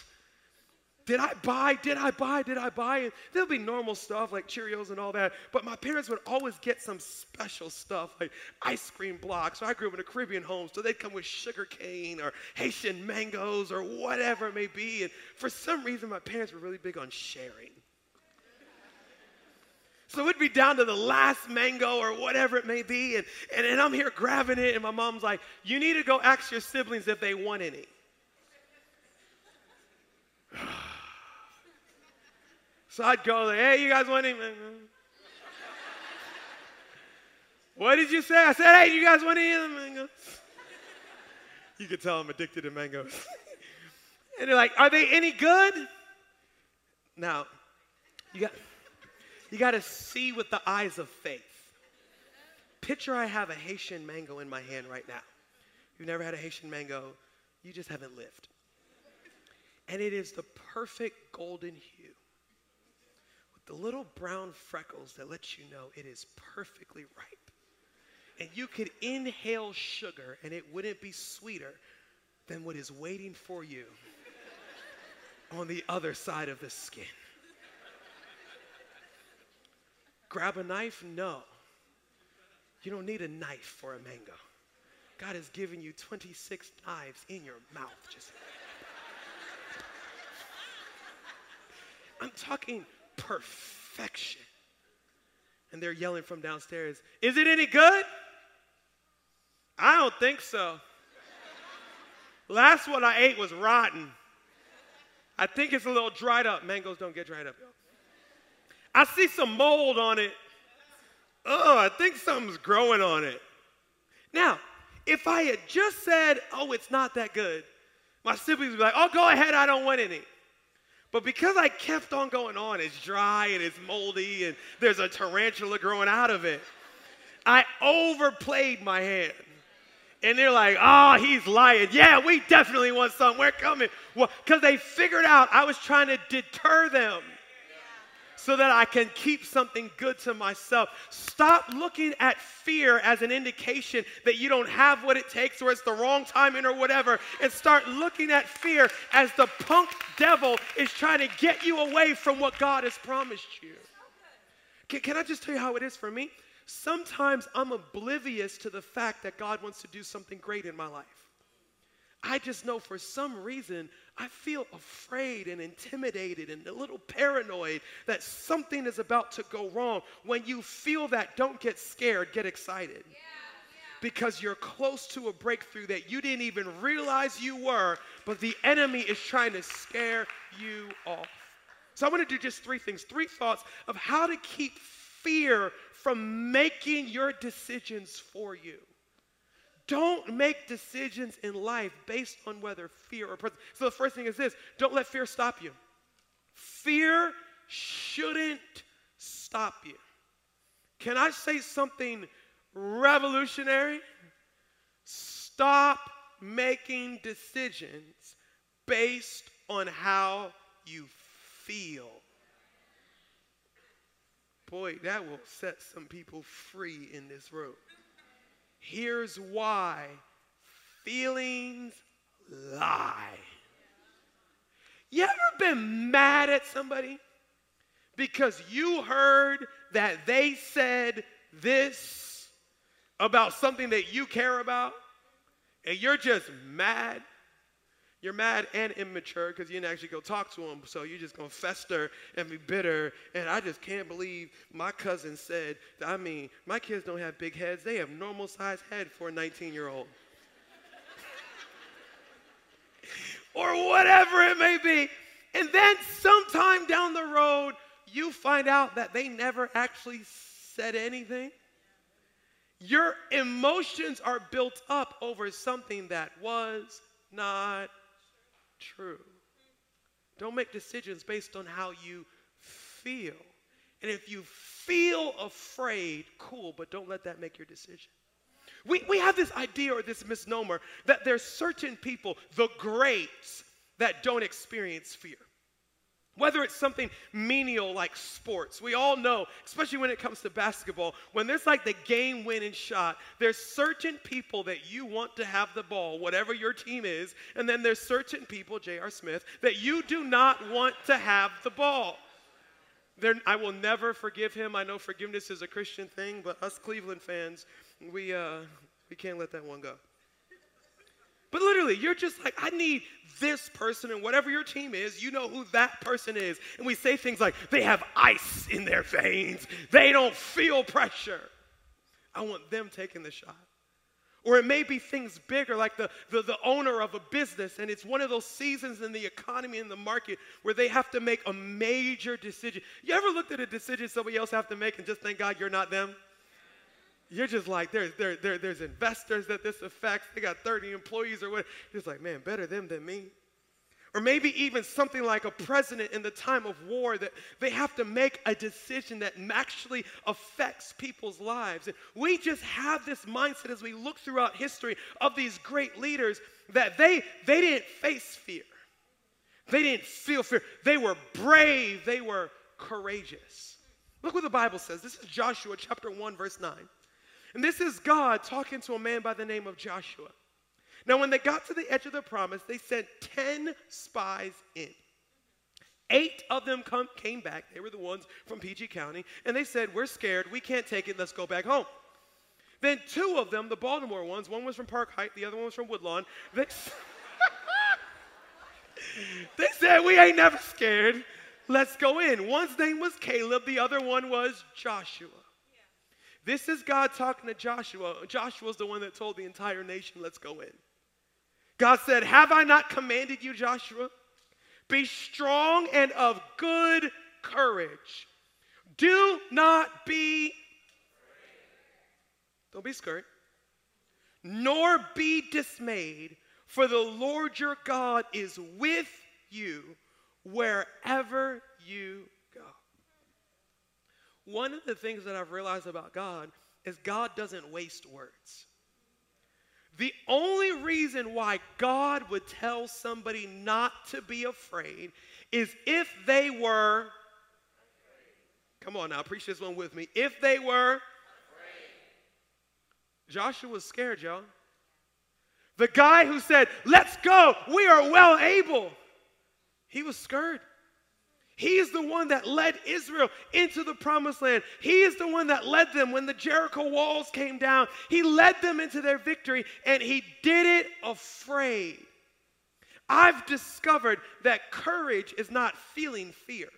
did 1.06 1.20
I 1.20 1.32
buy? 1.42 1.74
Did 1.74 1.96
I 1.96 2.10
buy? 2.10 2.42
Did 2.42 2.58
I 2.58 2.68
buy? 2.68 2.98
And 2.98 3.12
there'll 3.32 3.48
be 3.48 3.58
normal 3.58 3.94
stuff 3.94 4.32
like 4.32 4.48
Cheerios 4.48 4.90
and 4.90 4.98
all 4.98 5.12
that. 5.12 5.32
But 5.52 5.64
my 5.64 5.76
parents 5.76 6.08
would 6.08 6.18
always 6.26 6.58
get 6.58 6.82
some 6.82 6.98
special 6.98 7.70
stuff 7.70 8.10
like 8.20 8.32
ice 8.60 8.90
cream 8.90 9.16
blocks. 9.16 9.60
So 9.60 9.66
I 9.66 9.72
grew 9.72 9.86
up 9.88 9.94
in 9.94 10.00
a 10.00 10.04
Caribbean 10.04 10.42
home, 10.42 10.68
so 10.72 10.82
they'd 10.82 10.98
come 10.98 11.12
with 11.12 11.24
sugar 11.24 11.64
cane 11.64 12.20
or 12.20 12.32
Haitian 12.56 13.06
mangoes 13.06 13.70
or 13.70 13.82
whatever 13.82 14.48
it 14.48 14.54
may 14.54 14.66
be. 14.66 15.04
And 15.04 15.12
for 15.36 15.48
some 15.48 15.84
reason, 15.84 16.08
my 16.10 16.18
parents 16.18 16.52
were 16.52 16.58
really 16.58 16.78
big 16.78 16.98
on 16.98 17.08
sharing. 17.10 17.70
So 20.08 20.24
we'd 20.24 20.38
be 20.38 20.48
down 20.48 20.76
to 20.76 20.84
the 20.84 20.94
last 20.94 21.48
mango 21.48 21.98
or 21.98 22.18
whatever 22.18 22.56
it 22.56 22.66
may 22.66 22.82
be, 22.82 23.16
and, 23.16 23.26
and, 23.54 23.66
and 23.66 23.80
I'm 23.80 23.92
here 23.92 24.10
grabbing 24.14 24.56
it, 24.56 24.74
and 24.74 24.82
my 24.82 24.92
mom's 24.92 25.24
like, 25.24 25.40
You 25.64 25.80
need 25.80 25.94
to 25.94 26.04
go 26.04 26.20
ask 26.20 26.52
your 26.52 26.60
siblings 26.60 27.08
if 27.08 27.20
they 27.20 27.34
want 27.34 27.62
any. 27.62 27.86
So 32.96 33.04
I'd 33.04 33.22
go 33.24 33.44
like, 33.44 33.58
hey, 33.58 33.82
you 33.82 33.90
guys 33.90 34.06
want 34.06 34.24
any? 34.24 34.38
what 37.74 37.96
did 37.96 38.10
you 38.10 38.22
say? 38.22 38.34
I 38.34 38.54
said, 38.54 38.72
hey, 38.72 38.94
you 38.94 39.04
guys 39.04 39.22
want 39.22 39.38
any 39.38 39.52
of 39.52 39.62
the 39.64 39.68
mangoes? 39.68 40.08
You 41.76 41.88
could 41.88 42.00
tell 42.00 42.20
I'm 42.20 42.30
addicted 42.30 42.62
to 42.62 42.70
mangoes. 42.70 43.12
and 44.40 44.48
they're 44.48 44.56
like, 44.56 44.72
are 44.78 44.88
they 44.88 45.08
any 45.10 45.30
good? 45.30 45.74
Now, 47.18 47.44
you 48.32 48.40
got, 48.40 48.52
you 49.50 49.58
got 49.58 49.72
to 49.72 49.82
see 49.82 50.32
with 50.32 50.48
the 50.48 50.62
eyes 50.66 50.96
of 50.98 51.10
faith. 51.10 51.42
Picture 52.80 53.14
I 53.14 53.26
have 53.26 53.50
a 53.50 53.54
Haitian 53.54 54.06
mango 54.06 54.38
in 54.38 54.48
my 54.48 54.62
hand 54.62 54.86
right 54.86 55.06
now. 55.06 55.20
You've 55.98 56.08
never 56.08 56.24
had 56.24 56.32
a 56.32 56.38
Haitian 56.38 56.70
mango, 56.70 57.12
you 57.62 57.74
just 57.74 57.90
haven't 57.90 58.16
lived. 58.16 58.48
And 59.86 60.00
it 60.00 60.14
is 60.14 60.32
the 60.32 60.44
perfect 60.72 61.30
golden 61.32 61.74
hue 61.74 61.95
the 63.66 63.74
little 63.74 64.06
brown 64.14 64.52
freckles 64.52 65.14
that 65.14 65.28
let 65.30 65.58
you 65.58 65.64
know 65.70 65.86
it 65.94 66.06
is 66.06 66.26
perfectly 66.54 67.04
ripe. 67.16 67.50
And 68.38 68.48
you 68.54 68.66
could 68.66 68.90
inhale 69.00 69.72
sugar 69.72 70.38
and 70.42 70.52
it 70.52 70.64
wouldn't 70.72 71.00
be 71.00 71.12
sweeter 71.12 71.74
than 72.48 72.64
what 72.64 72.76
is 72.76 72.92
waiting 72.92 73.34
for 73.34 73.64
you 73.64 73.84
on 75.52 75.68
the 75.68 75.84
other 75.88 76.14
side 76.14 76.48
of 76.48 76.60
the 76.60 76.70
skin. 76.70 77.04
Grab 80.28 80.56
a 80.56 80.62
knife? 80.62 81.02
No. 81.04 81.38
You 82.82 82.92
don't 82.92 83.06
need 83.06 83.22
a 83.22 83.28
knife 83.28 83.76
for 83.80 83.94
a 83.94 83.98
mango. 83.98 84.32
God 85.18 85.34
has 85.34 85.48
given 85.50 85.80
you 85.80 85.92
26 85.92 86.70
knives 86.86 87.24
in 87.28 87.44
your 87.44 87.54
mouth. 87.74 87.90
Just 88.12 88.32
I'm 92.20 92.30
talking 92.36 92.84
perfection. 93.16 94.40
And 95.72 95.82
they're 95.82 95.92
yelling 95.92 96.22
from 96.22 96.40
downstairs, 96.40 97.02
Is 97.20 97.36
it 97.36 97.46
any 97.46 97.66
good? 97.66 98.04
I 99.78 99.96
don't 99.96 100.14
think 100.14 100.40
so. 100.40 100.80
Last 102.48 102.88
one 102.88 103.04
I 103.04 103.18
ate 103.18 103.38
was 103.38 103.52
rotten. 103.52 104.10
I 105.38 105.46
think 105.46 105.72
it's 105.72 105.84
a 105.84 105.90
little 105.90 106.10
dried 106.10 106.46
up. 106.46 106.64
Mangoes 106.64 106.98
don't 106.98 107.14
get 107.14 107.26
dried 107.26 107.46
up, 107.46 107.56
I 108.94 109.04
see 109.04 109.28
some 109.28 109.56
mold 109.56 109.98
on 109.98 110.18
it. 110.18 110.32
Oh, 111.44 111.78
I 111.78 111.90
think 111.90 112.16
something's 112.16 112.56
growing 112.56 113.02
on 113.02 113.24
it. 113.24 113.40
Now, 114.32 114.58
if 115.06 115.28
I 115.28 115.42
had 115.42 115.58
just 115.68 116.02
said, 116.02 116.40
oh, 116.52 116.72
it's 116.72 116.90
not 116.90 117.14
that 117.14 117.34
good, 117.34 117.64
my 118.24 118.34
siblings 118.34 118.72
would 118.72 118.78
be 118.78 118.82
like, 118.82 118.94
oh, 118.96 119.08
go 119.12 119.28
ahead, 119.28 119.54
I 119.54 119.66
don't 119.66 119.84
want 119.84 120.00
any. 120.00 120.22
But 121.12 121.24
because 121.24 121.56
I 121.56 121.68
kept 121.68 122.12
on 122.12 122.28
going 122.28 122.56
on, 122.56 122.80
it's 122.80 123.00
dry 123.02 123.46
and 123.48 123.62
it's 123.62 123.78
moldy 123.86 124.44
and 124.44 124.56
there's 124.80 124.98
a 124.98 125.08
tarantula 125.08 125.78
growing 125.78 126.08
out 126.08 126.30
of 126.30 126.44
it, 126.44 126.60
I 127.44 127.64
overplayed 127.80 128.82
my 128.82 129.00
hand. 129.00 129.32
And 130.22 130.36
they're 130.36 130.50
like, 130.50 130.76
oh, 130.80 131.14
he's 131.14 131.46
lying. 131.46 131.88
Yeah, 131.92 132.18
we 132.18 132.40
definitely 132.48 132.90
want 132.90 133.12
some. 133.12 133.38
We're 133.38 133.52
coming. 133.52 133.88
Well, 134.14 134.30
because 134.44 134.60
they 134.60 134.76
figured 134.76 135.24
out 135.24 135.48
I 135.52 135.64
was 135.64 135.78
trying 135.78 136.08
to 136.08 136.18
deter 136.28 136.88
them 136.88 137.22
so 138.36 138.56
that 138.56 138.70
I 138.70 138.84
can 138.84 139.10
keep 139.14 139.44
something 139.44 139.90
good 139.96 140.18
to 140.20 140.34
myself. 140.34 140.90
Stop 141.10 141.66
looking 141.74 142.14
at 142.20 142.40
fear 142.40 142.98
as 143.00 143.22
an 143.22 143.32
indication 143.32 144.04
that 144.24 144.36
you 144.36 144.48
don't 144.48 144.68
have 144.68 145.04
what 145.04 145.16
it 145.16 145.28
takes 145.28 145.60
or 145.62 145.72
it's 145.72 145.82
the 145.82 145.92
wrong 145.92 146.24
timing 146.24 146.66
or 146.66 146.74
whatever, 146.74 147.18
and 147.42 147.50
start 147.50 147.88
looking 147.88 148.30
at 148.30 148.48
fear 148.48 148.88
as 149.12 149.32
the 149.36 149.46
punk 149.60 149.90
devil 150.16 150.56
is 150.76 150.90
trying 150.90 151.18
to 151.18 151.28
get 151.38 151.64
you 151.64 151.78
away 151.78 152.14
from 152.14 152.38
what 152.38 152.58
God 152.58 152.84
has 152.84 152.98
promised 152.98 153.62
you. 153.62 153.74
Can, 154.88 155.00
can 155.00 155.16
I 155.16 155.22
just 155.22 155.42
tell 155.42 155.54
you 155.54 155.60
how 155.60 155.76
it 155.76 155.82
is 155.82 155.96
for 155.96 156.10
me? 156.10 156.30
Sometimes 156.66 157.48
I'm 157.54 157.72
oblivious 157.72 158.58
to 158.58 158.70
the 158.70 158.82
fact 158.82 159.22
that 159.22 159.38
God 159.38 159.62
wants 159.62 159.80
to 159.82 159.88
do 159.88 160.02
something 160.02 160.38
great 160.38 160.64
in 160.64 160.76
my 160.76 160.86
life. 160.86 161.25
I 162.28 162.38
just 162.38 162.64
know 162.64 162.78
for 162.78 162.98
some 162.98 163.42
reason 163.42 163.88
I 164.18 164.28
feel 164.28 164.66
afraid 164.72 165.46
and 165.46 165.60
intimidated 165.60 166.50
and 166.50 166.66
a 166.66 166.72
little 166.72 166.98
paranoid 166.98 167.82
that 168.06 168.22
something 168.22 168.86
is 168.86 168.98
about 168.98 169.32
to 169.32 169.44
go 169.50 169.68
wrong. 169.70 170.00
When 170.24 170.42
you 170.46 170.62
feel 170.62 171.08
that, 171.08 171.36
don't 171.36 171.60
get 171.60 171.78
scared, 171.78 172.32
get 172.32 172.46
excited. 172.46 173.04
Yeah, 173.08 173.16
yeah. 173.16 173.98
Because 174.00 174.42
you're 174.42 174.54
close 174.54 175.06
to 175.08 175.28
a 175.28 175.32
breakthrough 175.32 175.86
that 175.88 176.10
you 176.10 176.20
didn't 176.20 176.42
even 176.42 176.80
realize 176.80 177.40
you 177.40 177.56
were, 177.56 177.98
but 178.24 178.40
the 178.40 178.54
enemy 178.64 179.00
is 179.00 179.18
trying 179.18 179.52
to 179.52 179.62
scare 179.62 180.26
you 180.60 180.88
off. 181.06 181.28
So 181.94 182.06
I 182.06 182.10
want 182.10 182.26
to 182.26 182.34
do 182.34 182.40
just 182.40 182.62
three 182.62 182.78
things, 182.78 183.04
three 183.04 183.26
thoughts 183.26 183.64
of 183.86 183.96
how 183.96 184.26
to 184.26 184.36
keep 184.38 184.78
fear 184.78 185.72
from 185.92 186.52
making 186.52 187.08
your 187.08 187.32
decisions 187.32 188.18
for 188.18 188.54
you. 188.54 188.78
Don't 189.88 190.34
make 190.34 190.66
decisions 190.66 191.36
in 191.42 191.54
life 191.54 191.92
based 192.06 192.36
on 192.46 192.60
whether 192.60 192.88
fear 193.08 193.30
or 193.30 193.36
presence. 193.36 193.60
So 193.74 193.84
the 193.84 193.90
first 193.90 194.14
thing 194.14 194.26
is 194.26 194.36
this 194.36 194.54
don't 194.78 194.92
let 194.92 195.06
fear 195.06 195.26
stop 195.26 195.62
you. 195.62 195.70
Fear 196.52 197.32
shouldn't 197.68 198.60
stop 199.18 199.74
you. 199.84 199.94
Can 200.98 201.16
I 201.16 201.30
say 201.30 201.58
something 201.58 202.26
revolutionary? 202.74 204.00
Stop 205.04 206.00
making 206.40 207.20
decisions 207.22 208.36
based 208.86 209.44
on 209.68 209.86
how 209.86 210.52
you 210.86 211.04
feel. 211.64 212.10
Boy, 214.70 214.96
that 215.04 215.24
will 215.24 215.38
set 215.44 215.80
some 215.80 216.06
people 216.06 216.42
free 216.42 217.08
in 217.12 217.28
this 217.28 217.52
room. 217.52 217.74
Here's 218.86 219.36
why 219.40 220.06
feelings 221.04 221.92
lie. 222.48 223.34
You 225.10 225.24
ever 225.24 225.58
been 225.58 226.12
mad 226.12 226.50
at 226.50 226.64
somebody 226.66 227.18
because 228.14 228.62
you 228.70 229.02
heard 229.02 229.66
that 229.92 230.24
they 230.24 230.54
said 230.54 231.24
this 231.52 232.48
about 233.18 233.54
something 233.54 233.90
that 233.90 234.14
you 234.14 234.24
care 234.24 234.60
about 234.60 234.92
and 235.84 236.00
you're 236.00 236.16
just 236.16 236.48
mad? 236.68 237.22
You're 238.26 238.32
mad 238.32 238.66
and 238.74 238.90
immature 238.94 239.52
because 239.52 239.70
you 239.70 239.78
didn't 239.78 239.92
actually 239.92 240.08
go 240.08 240.18
talk 240.18 240.52
to 240.56 240.62
them. 240.62 240.82
So 240.84 241.04
you're 241.04 241.16
just 241.16 241.36
going 241.36 241.48
to 241.48 241.54
fester 241.54 242.10
and 242.36 242.50
be 242.50 242.56
bitter. 242.56 243.12
And 243.36 243.48
I 243.48 243.60
just 243.60 243.80
can't 243.80 244.08
believe 244.08 244.50
my 244.72 244.90
cousin 244.90 245.36
said, 245.36 245.76
that, 246.00 246.08
I 246.08 246.16
mean, 246.16 246.50
my 246.66 246.80
kids 246.80 247.06
don't 247.06 247.20
have 247.20 247.38
big 247.38 247.54
heads. 247.54 247.84
They 247.84 247.98
have 247.98 248.10
normal 248.10 248.48
sized 248.48 248.82
head 248.90 249.12
for 249.12 249.28
a 249.28 249.30
19 249.30 249.72
year 249.72 249.86
old. 249.86 250.08
or 253.54 253.90
whatever 253.90 254.42
it 254.42 254.58
may 254.58 254.78
be. 254.82 255.08
And 255.54 255.68
then 255.72 255.94
sometime 256.18 256.84
down 256.88 257.14
the 257.14 257.26
road, 257.26 257.74
you 258.08 258.32
find 258.32 258.66
out 258.66 258.96
that 258.96 259.14
they 259.14 259.28
never 259.28 259.70
actually 259.72 260.22
said 260.74 260.96
anything. 260.96 261.52
Your 262.80 263.14
emotions 263.30 264.18
are 264.18 264.40
built 264.50 264.82
up 264.88 265.14
over 265.22 265.52
something 265.52 266.08
that 266.08 266.32
was 266.42 267.00
not 267.30 267.88
true. 268.94 269.18
Don't 270.38 270.54
make 270.54 270.72
decisions 270.72 271.24
based 271.24 271.56
on 271.56 271.66
how 271.66 271.92
you 272.04 272.26
feel. 272.58 273.34
And 274.02 274.10
if 274.10 274.30
you 274.30 274.42
feel 274.42 275.34
afraid, 275.40 276.26
cool, 276.38 276.74
but 276.76 276.90
don't 276.90 277.08
let 277.08 277.24
that 277.24 277.40
make 277.40 277.58
your 277.58 277.66
decision. 277.66 278.10
We, 278.86 279.02
we 279.08 279.18
have 279.18 279.36
this 279.36 279.50
idea 279.52 279.94
or 279.94 280.02
this 280.02 280.26
misnomer 280.26 280.80
that 281.06 281.24
there's 281.24 281.42
certain 281.42 281.96
people, 281.96 282.36
the 282.56 282.68
greats, 282.78 283.64
that 283.98 284.22
don't 284.22 284.42
experience 284.42 285.14
fear. 285.14 285.36
Whether 286.36 286.62
it's 286.62 286.76
something 286.76 287.08
menial 287.32 287.94
like 287.94 288.14
sports, 288.14 288.82
we 288.82 288.92
all 288.92 289.16
know, 289.16 289.46
especially 289.64 289.98
when 289.98 290.10
it 290.10 290.18
comes 290.18 290.40
to 290.42 290.50
basketball, 290.50 291.14
when 291.32 291.46
there's 291.46 291.66
like 291.66 291.82
the 291.82 291.94
game 292.04 292.44
winning 292.44 292.72
shot, 292.72 293.16
there's 293.38 293.56
certain 293.56 294.18
people 294.22 294.62
that 294.64 294.90
you 294.90 295.06
want 295.06 295.34
to 295.36 295.46
have 295.46 295.70
the 295.74 295.82
ball, 295.82 296.18
whatever 296.18 296.52
your 296.52 296.74
team 296.74 297.06
is, 297.06 297.34
and 297.54 297.66
then 297.66 297.82
there's 297.82 297.98
certain 297.98 298.44
people, 298.44 298.78
J.R. 298.78 299.08
Smith, 299.08 299.44
that 299.62 299.76
you 299.76 300.02
do 300.02 300.24
not 300.24 300.70
want 300.70 300.94
to 301.06 301.16
have 301.16 301.52
the 301.64 301.70
ball. 301.70 302.18
They're, 303.18 303.36
I 303.46 303.56
will 303.56 303.72
never 303.72 304.12
forgive 304.12 304.52
him. 304.52 304.76
I 304.76 304.84
know 304.84 304.98
forgiveness 304.98 305.50
is 305.50 305.62
a 305.62 305.66
Christian 305.66 306.06
thing, 306.06 306.42
but 306.44 306.62
us 306.62 306.78
Cleveland 306.78 307.22
fans, 307.22 307.64
we, 308.12 308.34
uh, 308.34 308.58
we 309.08 309.16
can't 309.16 309.38
let 309.38 309.52
that 309.52 309.64
one 309.64 309.80
go. 309.80 309.94
But 311.50 311.62
literally, 311.62 311.96
you're 311.96 312.14
just 312.14 312.42
like, 312.44 312.54
I 312.58 312.70
need 312.70 313.02
this 313.40 313.70
person, 313.74 314.10
and 314.10 314.22
whatever 314.22 314.50
your 314.50 314.64
team 314.64 314.94
is, 314.94 315.22
you 315.22 315.30
know 315.30 315.48
who 315.48 315.64
that 315.72 316.00
person 316.00 316.36
is. 316.36 316.58
And 316.78 316.86
we 316.86 316.94
say 316.94 317.16
things 317.16 317.40
like, 317.40 317.54
they 317.70 317.82
have 317.82 318.02
ice 318.16 318.66
in 318.70 318.84
their 318.84 319.02
veins, 319.02 319.66
they 319.90 320.12
don't 320.12 320.34
feel 320.34 320.82
pressure. 320.82 321.40
I 322.34 322.42
want 322.42 322.70
them 322.70 322.90
taking 322.94 323.22
the 323.22 323.30
shot. 323.30 323.56
Or 324.44 324.58
it 324.58 324.64
may 324.64 324.84
be 324.84 325.00
things 325.00 325.40
bigger, 325.48 325.74
like 325.74 325.96
the, 325.96 326.08
the, 326.30 326.40
the, 326.40 326.56
owner 326.62 327.00
of 327.00 327.14
a 327.14 327.20
business, 327.32 327.80
and 327.80 327.90
it's 327.90 328.04
one 328.04 328.20
of 328.20 328.30
those 328.30 328.44
seasons 328.44 329.00
in 329.00 329.10
the 329.10 329.26
economy 329.26 329.80
and 329.80 329.90
the 329.90 329.96
market 329.96 330.38
where 330.62 330.72
they 330.72 330.86
have 330.86 331.10
to 331.10 331.20
make 331.20 331.40
a 331.46 331.52
major 331.52 332.36
decision. 332.36 332.80
You 333.02 333.14
ever 333.14 333.26
looked 333.28 333.50
at 333.50 333.58
a 333.58 333.66
decision 333.66 334.08
somebody 334.08 334.36
else 334.36 334.52
have 334.52 334.68
to 334.68 334.76
make 334.76 334.98
and 334.98 335.06
just 335.06 335.20
thank 335.20 335.38
God 335.38 335.56
you're 335.58 335.68
not 335.68 335.90
them? 335.90 336.14
You're 337.28 337.48
just 337.48 337.66
like, 337.66 337.90
there's, 337.90 338.14
there, 338.14 338.36
there, 338.36 338.58
there's 338.58 338.80
investors 338.80 339.46
that 339.48 339.62
this 339.62 339.82
affects. 339.82 340.28
They 340.34 340.40
got 340.40 340.58
30 340.58 340.92
employees 340.92 341.42
or 341.42 341.50
what. 341.50 341.66
Just 341.92 342.06
like, 342.06 342.20
man, 342.20 342.40
better 342.44 342.66
them 342.66 342.86
than 342.86 343.04
me. 343.04 343.24
Or 344.14 344.20
maybe 344.20 344.62
even 344.62 344.82
something 344.82 345.22
like 345.22 345.44
a 345.44 345.50
president 345.50 346.12
in 346.12 346.22
the 346.22 346.30
time 346.30 346.64
of 346.64 346.74
war 346.86 347.18
that 347.18 347.32
they 347.60 347.68
have 347.68 347.94
to 347.96 348.04
make 348.04 348.40
a 348.46 348.54
decision 348.54 349.18
that 349.18 349.34
actually 349.50 350.04
affects 350.26 350.94
people's 350.96 351.38
lives. 351.38 351.86
And 351.86 351.96
we 352.14 352.38
just 352.38 352.62
have 352.62 353.04
this 353.04 353.26
mindset 353.26 353.70
as 353.70 353.82
we 353.82 353.92
look 353.92 354.18
throughout 354.18 354.56
history 354.56 354.96
of 355.20 355.36
these 355.36 355.58
great 355.58 355.98
leaders 355.98 356.40
that 356.72 356.96
they, 356.96 357.22
they 357.44 357.60
didn't 357.60 357.84
face 357.84 358.36
fear. 358.36 358.62
They 359.68 359.82
didn't 359.82 360.04
feel 360.04 360.42
fear. 360.42 360.62
They 360.84 360.96
were 360.96 361.16
brave. 361.34 362.04
They 362.06 362.20
were 362.20 362.50
courageous. 362.78 363.76
Look 364.22 364.32
what 364.32 364.44
the 364.44 364.50
Bible 364.50 364.78
says. 364.78 365.02
This 365.02 365.16
is 365.16 365.28
Joshua 365.28 365.76
chapter 365.76 366.10
1, 366.10 366.36
verse 366.36 366.58
9. 366.58 366.72
And 367.56 367.64
this 367.64 367.80
is 367.80 367.98
God 368.00 368.44
talking 368.44 368.82
to 368.82 368.96
a 368.96 368.98
man 368.98 369.22
by 369.22 369.32
the 369.32 369.46
name 369.46 369.66
of 369.66 369.78
Joshua. 369.78 370.28
Now, 371.06 371.16
when 371.16 371.30
they 371.30 371.38
got 371.38 371.66
to 371.68 371.72
the 371.72 371.90
edge 371.90 372.04
of 372.04 372.12
the 372.12 372.20
promise, 372.20 372.60
they 372.68 372.76
sent 372.76 373.06
10 373.34 373.74
spies 373.88 374.52
in. 374.74 374.90
Eight 376.10 376.42
of 376.50 376.66
them 376.66 376.82
come, 376.82 377.08
came 377.16 377.40
back. 377.40 377.64
They 377.72 377.80
were 377.80 377.88
the 377.88 377.96
ones 377.96 378.24
from 378.44 378.58
PG 378.58 378.88
County. 378.88 379.24
And 379.46 379.56
they 379.56 379.64
said, 379.64 379.94
We're 379.94 380.04
scared. 380.04 380.52
We 380.52 380.60
can't 380.60 380.86
take 380.86 381.08
it. 381.08 381.18
Let's 381.18 381.32
go 381.32 381.46
back 381.46 381.64
home. 381.64 381.86
Then 382.82 383.00
two 383.08 383.36
of 383.38 383.50
them, 383.50 383.70
the 383.70 383.76
Baltimore 383.76 384.26
ones, 384.26 384.50
one 384.50 384.66
was 384.66 384.76
from 384.76 384.84
Park 384.84 385.12
Height, 385.12 385.30
the 385.34 385.46
other 385.46 385.56
one 385.56 385.64
was 385.64 385.74
from 385.74 385.88
Woodlawn. 385.88 386.26
They, 386.52 386.66
they 389.56 389.68
said, 389.78 390.04
We 390.04 390.18
ain't 390.18 390.36
never 390.36 390.58
scared. 390.58 391.24
Let's 391.68 391.96
go 391.96 392.20
in. 392.20 392.48
One's 392.48 392.78
name 392.78 393.00
was 393.00 393.14
Caleb, 393.14 393.64
the 393.64 393.78
other 393.78 394.00
one 394.00 394.28
was 394.28 394.62
Joshua. 394.74 395.30
This 396.46 396.68
is 396.68 396.84
God 396.84 397.10
talking 397.12 397.48
to 397.48 397.54
Joshua. 397.54 398.14
Joshua's 398.28 398.76
the 398.76 398.86
one 398.86 399.00
that 399.00 399.16
told 399.16 399.36
the 399.36 399.44
entire 399.44 399.82
nation, 399.82 400.22
let's 400.22 400.38
go 400.38 400.60
in. 400.60 400.72
God 401.76 401.98
said, 402.06 402.22
Have 402.22 402.52
I 402.52 402.62
not 402.62 402.88
commanded 402.88 403.42
you, 403.42 403.52
Joshua? 403.52 404.08
Be 404.88 405.04
strong 405.04 405.88
and 405.92 406.12
of 406.12 406.40
good 406.56 407.10
courage. 407.42 408.28
Do 408.96 409.40
not 409.50 410.06
be, 410.06 410.52
don't 412.72 412.84
be 412.84 412.92
scared, 412.92 413.24
nor 414.44 414.98
be 415.16 415.42
dismayed, 415.50 416.36
for 416.68 416.86
the 416.86 416.96
Lord 416.96 417.58
your 417.58 417.76
God 417.84 418.24
is 418.32 418.58
with 418.78 419.10
you 419.50 419.82
wherever 420.44 421.60
you 421.84 422.22
one 424.46 424.72
of 424.72 424.84
the 424.86 424.94
things 424.94 425.24
that 425.24 425.36
I've 425.36 425.50
realized 425.50 425.86
about 425.86 426.12
God 426.12 426.50
is 426.84 426.96
God 427.02 427.32
doesn't 427.36 427.70
waste 427.70 428.06
words. 428.06 428.66
The 429.98 430.12
only 430.28 430.82
reason 430.82 431.34
why 431.34 431.58
God 431.78 432.30
would 432.30 432.46
tell 432.46 432.86
somebody 432.86 433.46
not 433.46 433.92
to 434.10 434.22
be 434.22 434.44
afraid 434.44 435.12
is 435.52 435.74
if 435.86 436.12
they 436.26 436.50
were, 436.50 437.06
come 438.80 438.96
on 438.96 439.10
now, 439.10 439.22
preach 439.22 439.46
this 439.46 439.60
one 439.60 439.74
with 439.74 439.94
me. 439.94 440.08
If 440.14 440.40
they 440.40 440.58
were, 440.58 440.96
afraid. 440.96 441.02
Joshua 443.30 443.70
was 443.70 443.84
scared, 443.84 444.20
y'all. 444.20 444.42
The 445.78 445.88
guy 445.88 446.24
who 446.24 446.40
said, 446.40 446.68
Let's 446.84 447.16
go, 447.18 447.54
we 447.74 447.86
are 447.86 448.10
well 448.10 448.38
able, 448.38 448.90
he 449.88 450.02
was 450.02 450.16
scared. 450.16 450.60
He 451.56 451.78
is 451.78 451.90
the 451.90 452.02
one 452.02 452.28
that 452.28 452.46
led 452.46 452.74
Israel 452.86 453.30
into 453.54 453.82
the 453.82 453.94
promised 453.94 454.42
land. 454.42 454.62
He 454.82 455.02
is 455.02 455.16
the 455.16 455.26
one 455.26 455.46
that 455.46 455.66
led 455.66 455.90
them 455.94 456.12
when 456.12 456.26
the 456.26 456.34
Jericho 456.34 456.88
walls 456.90 457.30
came 457.32 457.58
down. 457.58 457.88
He 458.10 458.22
led 458.22 458.56
them 458.60 458.78
into 458.78 459.00
their 459.00 459.16
victory, 459.16 459.64
and 459.86 460.02
he 460.02 460.22
did 460.42 460.66
it 460.66 460.86
afraid. 461.02 461.98
I've 463.08 463.46
discovered 463.46 464.18
that 464.42 464.70
courage 464.70 465.34
is 465.38 465.50
not 465.50 465.76
feeling 465.76 466.32
fear, 466.32 466.68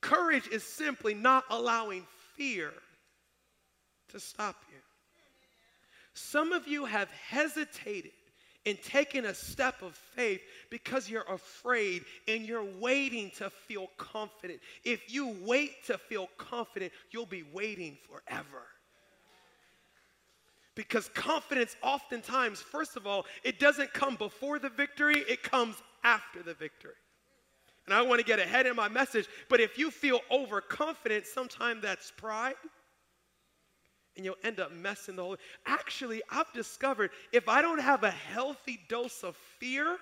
courage 0.00 0.46
is 0.48 0.62
simply 0.62 1.14
not 1.14 1.44
allowing 1.50 2.06
fear 2.36 2.72
to 4.10 4.20
stop 4.20 4.56
you. 4.70 4.78
Some 6.14 6.52
of 6.52 6.68
you 6.68 6.84
have 6.84 7.10
hesitated 7.10 8.12
in 8.64 8.76
taking 8.76 9.24
a 9.24 9.34
step 9.34 9.82
of 9.82 9.94
faith 9.94 10.40
because 10.70 11.08
you're 11.08 11.30
afraid 11.30 12.04
and 12.28 12.44
you're 12.44 12.68
waiting 12.78 13.30
to 13.38 13.50
feel 13.50 13.88
confident. 13.96 14.60
If 14.84 15.12
you 15.12 15.36
wait 15.42 15.84
to 15.86 15.98
feel 15.98 16.28
confident, 16.38 16.92
you'll 17.10 17.26
be 17.26 17.44
waiting 17.52 17.98
forever. 18.08 18.66
Because 20.74 21.08
confidence, 21.10 21.76
oftentimes, 21.82 22.60
first 22.62 22.96
of 22.96 23.06
all, 23.06 23.26
it 23.44 23.58
doesn't 23.58 23.92
come 23.92 24.16
before 24.16 24.58
the 24.58 24.70
victory, 24.70 25.18
it 25.28 25.42
comes 25.42 25.76
after 26.02 26.42
the 26.42 26.54
victory. 26.54 26.92
And 27.86 27.94
I 27.94 28.02
want 28.02 28.20
to 28.20 28.24
get 28.24 28.38
ahead 28.38 28.66
in 28.66 28.76
my 28.76 28.88
message, 28.88 29.26
but 29.48 29.60
if 29.60 29.76
you 29.76 29.90
feel 29.90 30.20
overconfident, 30.30 31.26
sometimes 31.26 31.82
that's 31.82 32.12
pride 32.12 32.54
and 34.16 34.24
you'll 34.24 34.36
end 34.44 34.60
up 34.60 34.72
messing 34.72 35.16
the 35.16 35.22
whole. 35.22 35.36
Actually, 35.66 36.22
I've 36.30 36.52
discovered 36.52 37.10
if 37.32 37.48
I 37.48 37.62
don't 37.62 37.80
have 37.80 38.04
a 38.04 38.10
healthy 38.10 38.80
dose 38.88 39.22
of 39.22 39.36
fear, 39.58 39.96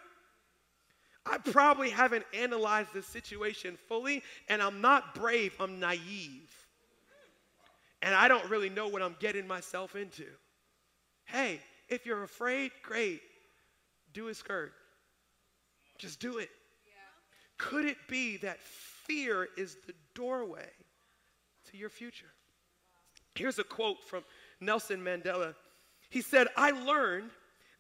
I 1.27 1.39
probably 1.53 1.91
haven't 1.91 2.25
analyzed 2.35 2.93
the 2.93 3.03
situation 3.03 3.77
fully, 3.89 4.23
and 4.49 4.63
I'm 4.63 4.81
not 4.81 5.15
brave, 5.15 5.55
I'm 5.61 5.79
naive. 5.79 6.51
And 8.03 8.15
I 8.15 8.29
don't 8.29 8.49
really 8.49 8.71
know 8.71 8.89
what 8.89 9.03
I'm 9.03 9.17
getting 9.21 9.47
myself 9.47 9.95
into. 9.95 10.25
Hey, 11.27 11.61
if 11.89 12.07
you're 12.07 12.23
afraid, 12.23 12.71
great. 12.83 13.21
Do 14.15 14.29
a 14.29 14.35
skirt. 14.35 14.73
Just 15.99 16.19
do 16.19 16.39
it. 16.39 16.49
Yeah. 16.87 16.93
Could 17.59 17.85
it 17.85 17.99
be 18.09 18.39
that 18.39 18.59
fear 18.61 19.49
is 19.57 19.77
the 19.87 19.93
doorway 20.15 20.71
to 21.71 21.77
your 21.77 21.91
future? 21.91 22.33
Here's 23.41 23.59
a 23.59 23.65
quote 23.65 24.05
from 24.05 24.23
Nelson 24.61 25.03
Mandela. 25.03 25.55
He 26.11 26.21
said, 26.21 26.49
I 26.59 26.73
learned 26.73 27.31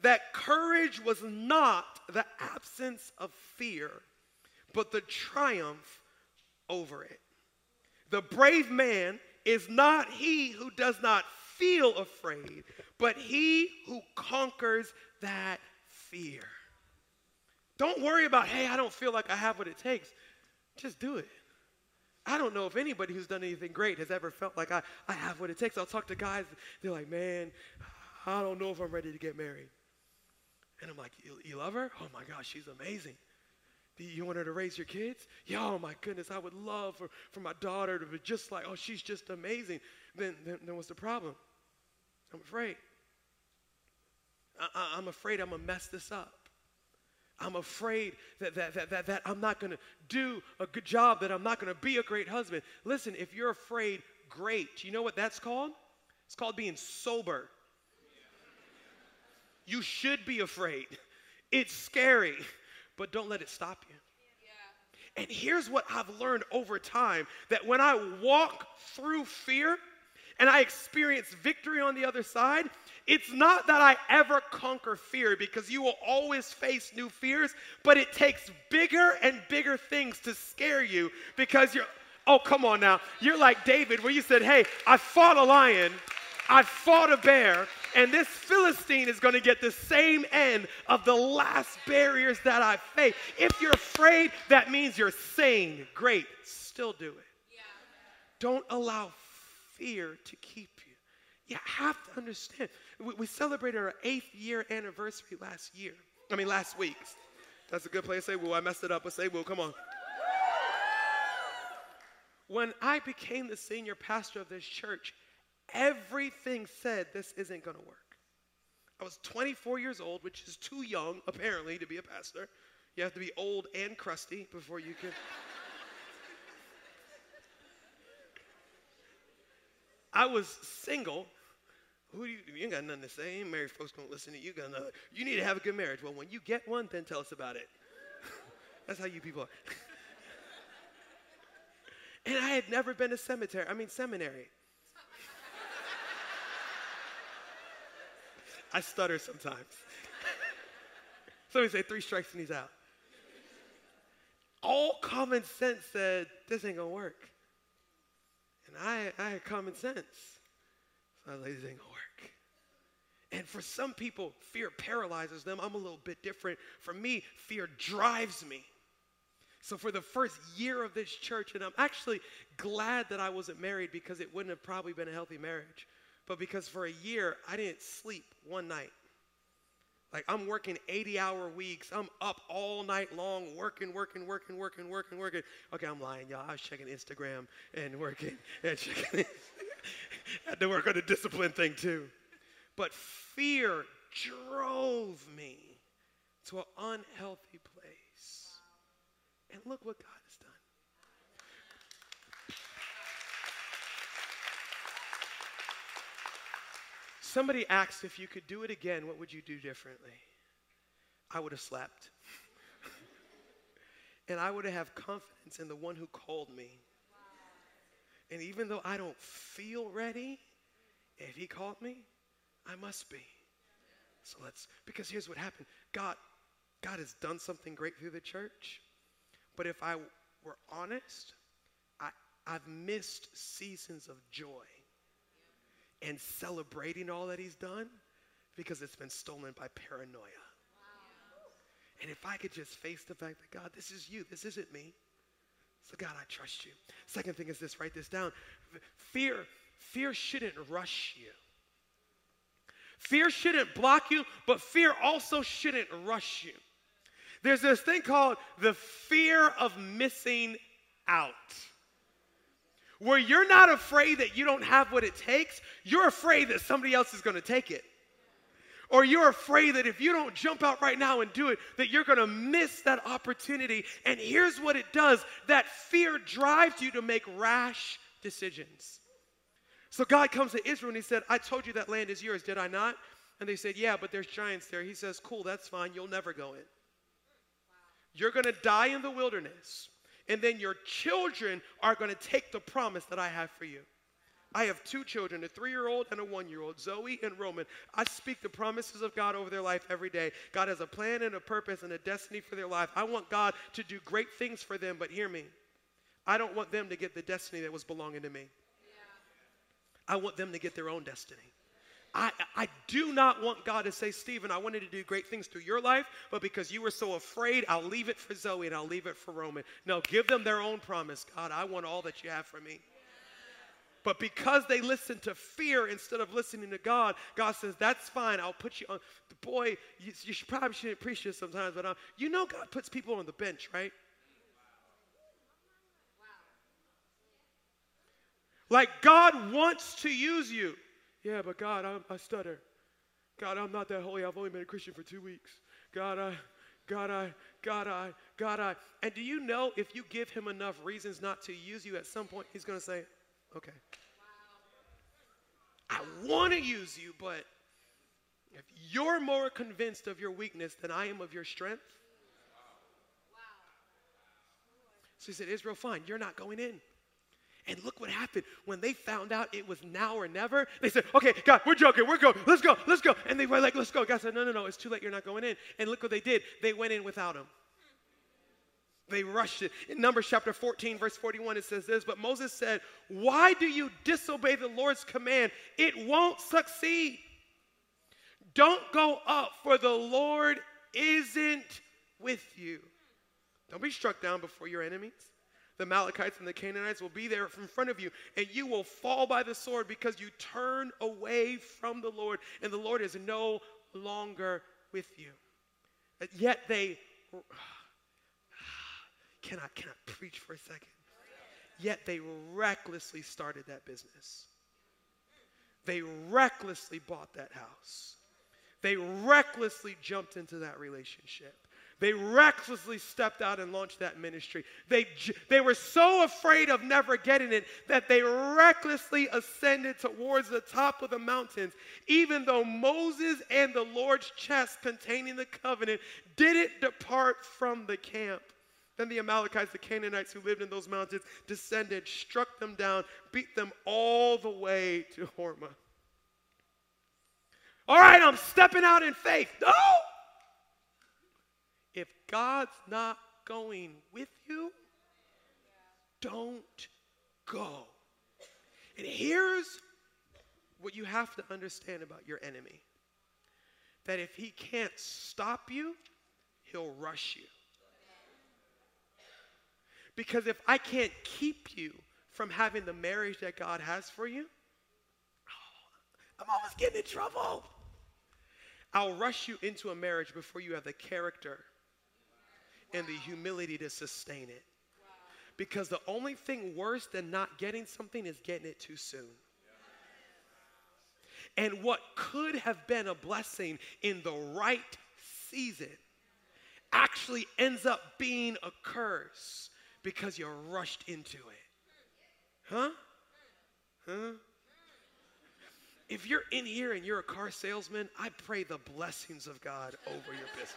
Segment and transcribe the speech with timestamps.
[0.00, 3.90] that courage was not the absence of fear,
[4.72, 6.00] but the triumph
[6.70, 7.20] over it.
[8.08, 11.24] The brave man is not he who does not
[11.56, 12.64] feel afraid,
[12.96, 14.86] but he who conquers
[15.20, 16.40] that fear.
[17.76, 20.08] Don't worry about, hey, I don't feel like I have what it takes.
[20.78, 21.28] Just do it.
[22.26, 25.14] I don't know if anybody who's done anything great has ever felt like I, I
[25.14, 25.78] have what it takes.
[25.78, 26.44] I'll talk to guys,
[26.82, 27.50] they're like, man,
[28.26, 29.68] I don't know if I'm ready to get married.
[30.82, 31.90] And I'm like, you, you love her?
[32.00, 33.16] Oh my gosh, she's amazing.
[33.96, 35.26] Do you want her to raise your kids?
[35.46, 38.64] Yeah, oh my goodness, I would love for, for my daughter to be just like,
[38.66, 39.80] oh, she's just amazing.
[40.16, 41.34] Then, then, then what's the problem?
[42.32, 42.76] I'm afraid.
[44.58, 46.32] I, am afraid I'm going to mess this up.
[47.40, 51.20] I'm afraid that, that, that, that, that I'm not going to do a good job,
[51.20, 52.62] that I'm not going to be a great husband.
[52.84, 54.84] Listen, if you're afraid, great.
[54.84, 55.72] You know what that's called?
[56.26, 57.48] It's called being sober.
[59.66, 60.86] You should be afraid.
[61.52, 62.36] It's scary,
[62.96, 63.96] but don't let it stop you.
[65.16, 69.76] And here's what I've learned over time that when I walk through fear
[70.40, 72.64] and I experience victory on the other side,
[73.06, 77.52] it's not that I ever conquer fear because you will always face new fears,
[77.84, 81.84] but it takes bigger and bigger things to scare you because you're,
[82.26, 83.00] oh, come on now.
[83.20, 85.92] You're like David, where you said, hey, I fought a lion,
[86.48, 91.04] I fought a bear, and this Philistine is going to get the same end of
[91.04, 93.14] the last barriers that I face.
[93.38, 95.86] If you're afraid, that means you're sane.
[95.94, 97.14] Great, still do it.
[97.52, 97.60] Yeah.
[98.38, 99.12] Don't allow
[99.80, 100.92] fear to keep you.
[101.48, 102.70] You have to understand.
[103.04, 105.94] We, we celebrated our eighth year anniversary last year.
[106.30, 106.96] I mean, last week.
[107.70, 109.02] That's a good place to say, well, I messed it up.
[109.02, 109.72] But say, well, come on.
[112.46, 115.14] When I became the senior pastor of this church,
[115.72, 117.96] everything said this isn't going to work.
[119.00, 122.48] I was 24 years old, which is too young, apparently, to be a pastor.
[122.96, 125.10] You have to be old and crusty before you can.
[130.20, 130.46] I was
[130.84, 131.26] single.
[132.14, 133.38] Who you, you ain't got nothing to say.
[133.38, 134.52] Ain't Married folks don't listen to you.
[134.52, 134.88] Got nothing.
[135.14, 136.02] You need to have a good marriage.
[136.02, 137.70] Well, when you get one, then tell us about it.
[138.86, 139.48] That's how you people are.
[142.26, 143.64] and I had never been to cemetery.
[143.66, 144.48] I mean, seminary.
[148.74, 149.56] I stutter sometimes.
[151.50, 152.68] Somebody say three strikes and he's out.
[154.62, 157.16] All common sense said this ain't gonna work.
[158.78, 159.96] And I, I had common sense.
[161.24, 162.30] So I was like, this ain't gonna work.
[163.32, 165.60] And for some people, fear paralyzes them.
[165.62, 166.58] I'm a little bit different.
[166.80, 168.64] For me, fear drives me.
[169.62, 172.20] So for the first year of this church, and I'm actually
[172.56, 175.86] glad that I wasn't married because it wouldn't have probably been a healthy marriage
[176.30, 178.92] but because for a year I didn't sleep one night.
[180.12, 181.90] Like I'm working 80 hour weeks.
[181.94, 185.42] I'm up all night long working, working, working, working, working, working.
[185.72, 186.44] Okay, I'm lying, y'all.
[186.48, 189.24] I was checking Instagram and working and checking.
[190.46, 192.08] had to work on the discipline thing too.
[192.76, 195.58] But fear drove me
[196.46, 198.50] to an unhealthy place.
[199.52, 200.19] And look what God
[207.30, 210.10] Somebody asked if you could do it again, what would you do differently?
[211.30, 212.10] I would have slept.
[214.28, 216.80] and I would have confidence in the one who called me.
[218.32, 220.40] And even though I don't feel ready,
[221.18, 221.98] if he called me,
[222.66, 223.22] I must be.
[224.24, 226.16] So let's, because here's what happened God,
[226.82, 228.80] God has done something great through the church.
[229.56, 229.94] But if I
[230.44, 231.34] were honest,
[232.00, 232.08] I,
[232.44, 234.66] I've missed seasons of joy
[236.02, 237.88] and celebrating all that he's done
[238.56, 240.24] because it's been stolen by paranoia.
[242.02, 244.72] And if I could just face the fact that God, this is you, this isn't
[244.72, 244.94] me.
[245.90, 246.72] So God, I trust you.
[247.06, 248.32] Second thing is this, write this down.
[249.12, 249.36] Fear,
[249.78, 251.30] fear shouldn't rush you.
[252.98, 256.52] Fear shouldn't block you, but fear also shouldn't rush you.
[257.42, 260.56] There's this thing called the fear of missing
[261.08, 261.32] out
[263.00, 266.94] where you're not afraid that you don't have what it takes, you're afraid that somebody
[266.94, 267.82] else is going to take it.
[268.90, 271.90] Or you're afraid that if you don't jump out right now and do it, that
[271.90, 273.84] you're going to miss that opportunity.
[274.04, 279.00] And here's what it does that fear drives you to make rash decisions.
[279.90, 282.42] So God comes to Israel and he said, I told you that land is yours,
[282.42, 282.96] did I not?
[283.38, 284.82] And they said, Yeah, but there's giants there.
[284.82, 285.92] He says, Cool, that's fine.
[285.94, 286.60] You'll never go in.
[288.12, 289.88] You're going to die in the wilderness
[290.30, 293.80] and then your children are going to take the promise that I have for you.
[294.54, 297.38] I have two children, a three year old and a one year old, Zoe and
[297.38, 297.66] Roman.
[297.94, 300.30] I speak the promises of God over their life every day.
[300.52, 302.90] God has a plan and a purpose and a destiny for their life.
[302.96, 305.44] I want God to do great things for them, but hear me.
[306.26, 308.46] I don't want them to get the destiny that was belonging to me.
[310.06, 311.52] I want them to get their own destiny.
[312.12, 315.46] I, I do not want God to say, Stephen, I wanted to do great things
[315.46, 318.74] through your life, but because you were so afraid, I'll leave it for Zoe and
[318.74, 319.62] I'll leave it for Roman.
[319.86, 321.24] No, give them their own promise.
[321.36, 322.80] God, I want all that you have for me.
[324.02, 328.40] But because they listen to fear instead of listening to God, God says, That's fine.
[328.40, 328.98] I'll put you on.
[329.42, 333.14] Boy, you, you should, probably shouldn't this sometimes, but uh, you know God puts people
[333.14, 333.92] on the bench, right?
[338.70, 340.76] Like God wants to use you.
[341.22, 342.60] Yeah, but God, I'm, I stutter.
[343.38, 344.24] God, I'm not that holy.
[344.24, 345.50] I've only been a Christian for two weeks.
[345.94, 346.34] God, I,
[346.86, 348.74] God, I, God, I, God, I.
[349.02, 352.06] And do you know if you give him enough reasons not to use you, at
[352.06, 353.04] some point he's going to say,
[353.56, 353.72] okay.
[355.88, 357.44] I want to use you, but
[358.52, 361.82] if you're more convinced of your weakness than I am of your strength,
[365.18, 366.80] so he said, Israel, fine, you're not going in.
[367.68, 370.66] And look what happened when they found out it was now or never.
[370.80, 372.06] They said, "Okay, God, we're joking.
[372.06, 372.36] We're going.
[372.46, 372.76] Let's go.
[372.86, 374.66] Let's go." And they were like, "Let's go." God said, "No, no, no.
[374.66, 375.02] It's too late.
[375.02, 376.42] You're not going in." And look what they did.
[376.62, 377.46] They went in without him.
[379.10, 379.72] They rushed it.
[379.88, 383.90] In Numbers chapter 14, verse 41, it says this But Moses said, Why do you
[384.04, 385.52] disobey the Lord's command?
[385.76, 387.18] It won't succeed.
[388.54, 390.60] Don't go up, for the Lord
[390.94, 391.80] isn't
[392.18, 392.80] with you.
[393.70, 395.29] Don't be struck down before your enemies
[395.80, 398.84] the Amalekites and the Canaanites will be there in front of you, and you will
[398.84, 403.16] fall by the sword because you turn away from the Lord, and the Lord is
[403.26, 403.60] no
[403.94, 404.60] longer
[404.92, 405.30] with you.
[406.38, 406.98] Yet they
[409.42, 410.86] can I can I preach for a second?
[411.78, 412.20] Yet they
[412.52, 414.44] recklessly started that business.
[415.86, 418.16] They recklessly bought that house.
[418.82, 421.54] They recklessly jumped into that relationship.
[422.00, 424.64] They recklessly stepped out and launched that ministry.
[424.88, 425.06] They,
[425.50, 431.02] they were so afraid of never getting it that they recklessly ascended towards the top
[431.02, 431.74] of the mountains,
[432.08, 436.00] even though Moses and the Lord's chest containing the covenant
[436.36, 438.42] didn't depart from the camp.
[438.96, 443.54] Then the Amalekites, the Canaanites who lived in those mountains, descended, struck them down, beat
[443.54, 445.74] them all the way to Hormah.
[447.86, 449.48] All right, I'm stepping out in faith.
[449.60, 449.72] No!
[451.94, 454.70] If God's not going with you,
[456.20, 456.88] don't
[457.46, 457.86] go.
[458.96, 459.66] And here's
[460.80, 462.80] what you have to understand about your enemy
[464.06, 465.94] that if he can't stop you,
[466.72, 467.46] he'll rush you.
[470.16, 471.92] Because if I can't keep you
[472.30, 474.46] from having the marriage that God has for you,
[475.48, 477.64] oh, I'm always getting in trouble.
[478.92, 481.60] I'll rush you into a marriage before you have the character
[482.92, 484.62] and the humility to sustain it.
[485.56, 489.28] Because the only thing worse than not getting something is getting it too soon.
[491.56, 494.80] And what could have been a blessing in the right
[495.50, 495.88] season
[496.92, 499.70] actually ends up being a curse
[500.02, 502.72] because you're rushed into it.
[502.74, 502.90] Huh?
[504.06, 504.32] Huh?
[506.08, 509.94] If you're in here and you're a car salesman, I pray the blessings of God
[510.08, 510.74] over your business.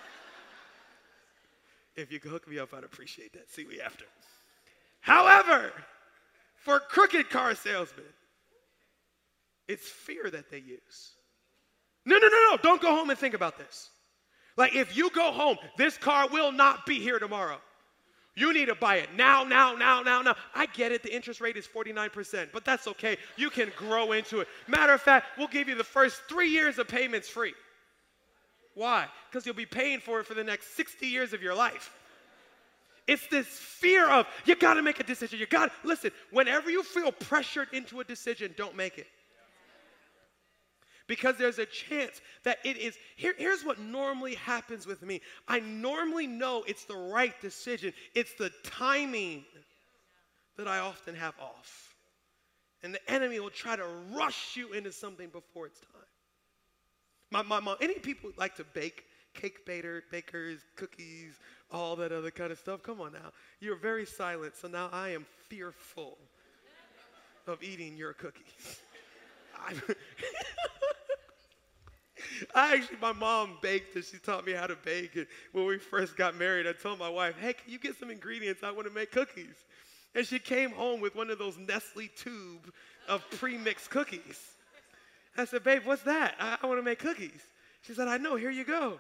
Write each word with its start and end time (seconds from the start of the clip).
If 1.96 2.12
you 2.12 2.20
could 2.20 2.32
hook 2.32 2.48
me 2.48 2.60
up, 2.60 2.74
I'd 2.74 2.84
appreciate 2.84 3.34
that. 3.34 3.50
See 3.52 3.66
me 3.66 3.80
after. 3.80 4.06
However, 5.02 5.72
for 6.56 6.80
crooked 6.80 7.30
car 7.30 7.56
salesmen, 7.56 8.06
it's 9.68 9.88
fear 9.88 10.30
that 10.30 10.50
they 10.50 10.60
use. 10.60 11.12
No, 12.06 12.18
no, 12.18 12.28
no, 12.28 12.52
no. 12.52 12.58
Don't 12.62 12.82
go 12.82 12.90
home 12.90 13.10
and 13.10 13.20
think 13.20 13.34
about 13.34 13.58
this. 13.58 13.90
Like, 14.58 14.76
if 14.76 14.96
you 14.96 15.10
go 15.12 15.32
home, 15.32 15.58
this 15.78 15.98
car 15.98 16.28
will 16.30 16.52
not 16.52 16.86
be 16.86 17.00
here 17.00 17.20
tomorrow. 17.20 17.58
You 18.36 18.52
need 18.54 18.66
to 18.66 18.76
buy 18.76 18.98
it 18.98 19.10
now, 19.16 19.44
now, 19.44 19.76
now, 19.76 20.02
now, 20.02 20.22
now. 20.22 20.36
I 20.56 20.66
get 20.66 20.92
it. 20.92 21.04
The 21.04 21.14
interest 21.14 21.40
rate 21.40 21.56
is 21.56 21.68
49%, 21.68 22.50
but 22.52 22.66
that's 22.66 22.88
okay. 22.88 23.18
You 23.38 23.50
can 23.50 23.72
grow 23.78 24.12
into 24.12 24.40
it. 24.40 24.48
Matter 24.68 24.94
of 24.94 25.02
fact, 25.02 25.38
we'll 25.38 25.48
give 25.48 25.70
you 25.70 25.76
the 25.76 25.84
first 25.84 26.22
three 26.28 26.50
years 26.50 26.80
of 26.80 26.88
payments 26.88 27.30
free. 27.30 27.54
Why? 28.76 29.08
Because 29.30 29.46
you'll 29.46 29.56
be 29.56 29.66
paying 29.66 30.00
for 30.00 30.20
it 30.20 30.26
for 30.26 30.34
the 30.34 30.44
next 30.44 30.76
60 30.76 31.08
years 31.08 31.34
of 31.34 31.42
your 31.42 31.56
life. 31.56 31.92
It's 33.08 33.28
this 33.28 33.48
fear 33.48 34.10
of 34.10 34.28
you 34.46 34.56
got 34.56 34.76
to 34.76 34.82
make 34.82 35.00
a 35.00 35.04
decision. 35.04 35.40
You 35.40 35.46
got 35.46 35.66
to 35.66 35.88
listen. 35.88 36.12
Whenever 36.32 36.70
you 36.70 36.84
feel 36.84 37.12
pressured 37.12 37.68
into 37.74 38.00
a 38.00 38.04
decision, 38.04 38.54
don't 38.58 38.76
make 38.76 38.98
it. 38.98 39.08
Because 41.06 41.36
there's 41.38 41.60
a 41.60 41.66
chance 41.66 42.22
that 42.46 42.60
it 42.64 42.78
is. 42.78 42.98
Here, 43.18 43.34
here's 43.38 43.66
what 43.66 43.78
normally 43.78 44.36
happens 44.36 44.88
with 44.88 45.02
me 45.02 45.22
I 45.48 45.60
normally 45.60 46.28
know 46.28 46.64
it's 46.66 46.86
the 46.86 46.96
right 46.96 47.40
decision, 47.42 47.94
it's 48.16 48.34
the 48.36 48.52
timing 48.64 49.44
that 50.58 50.68
I 50.68 50.80
often 50.80 51.16
have 51.16 51.34
off. 51.42 51.96
And 52.84 52.94
the 52.94 53.12
enemy 53.12 53.40
will 53.40 53.50
try 53.50 53.76
to 53.76 53.86
rush 54.14 54.56
you 54.56 54.74
into 54.74 54.92
something 54.92 55.30
before 55.30 55.68
it's 55.68 55.80
time. 55.80 56.13
My, 57.34 57.42
my 57.42 57.60
mom, 57.60 57.78
any 57.82 57.96
people 57.96 58.30
like 58.38 58.56
to 58.58 58.64
bake, 58.64 59.06
cake 59.34 59.66
baker, 59.66 60.04
bakers, 60.12 60.60
cookies, 60.76 61.40
all 61.72 61.96
that 61.96 62.12
other 62.12 62.30
kind 62.30 62.52
of 62.52 62.60
stuff? 62.60 62.84
Come 62.84 63.02
on 63.02 63.14
now. 63.14 63.32
You're 63.60 63.76
very 63.76 64.06
silent, 64.06 64.56
so 64.56 64.68
now 64.68 64.88
I 64.94 65.10
am 65.10 65.26
fearful 65.50 66.20
of 67.48 67.64
eating 67.64 67.98
your 67.98 68.14
cookies. 68.14 68.82
I 72.54 72.76
actually, 72.76 72.98
my 73.02 73.14
mom 73.14 73.58
baked 73.64 73.96
and 73.96 74.06
she 74.06 74.20
taught 74.20 74.46
me 74.46 74.52
how 74.52 74.68
to 74.68 74.76
bake. 74.76 75.16
And 75.16 75.26
when 75.54 75.66
we 75.66 75.80
first 75.80 76.16
got 76.16 76.38
married, 76.38 76.68
I 76.68 76.74
told 76.74 77.00
my 77.00 77.10
wife, 77.10 77.34
hey, 77.40 77.54
can 77.54 77.72
you 77.72 77.80
get 77.80 77.98
some 77.98 78.12
ingredients? 78.12 78.62
I 78.62 78.70
want 78.70 78.88
to 78.88 78.94
make 78.94 79.12
cookies. 79.12 79.56
And 80.14 80.24
she 80.24 80.38
came 80.38 80.70
home 80.70 81.02
with 81.02 81.16
one 81.16 81.32
of 81.32 81.40
those 81.40 81.58
Nestle 81.58 82.10
tube 82.16 82.72
of 83.10 83.28
pre-mixed 83.32 83.90
cookies. 83.90 84.53
I 85.38 85.46
said, 85.46 85.64
babe, 85.64 85.82
what's 85.86 86.04
that? 86.04 86.36
I, 86.40 86.58
I 86.62 86.68
want 86.68 86.80
to 86.80 86.84
make 86.84 87.00
cookies. 87.00 87.42
She 87.82 87.94
said, 87.94 88.08
I 88.08 88.18
know, 88.18 88.36
here 88.36 88.52
you 88.52 88.64
go. 88.64 89.00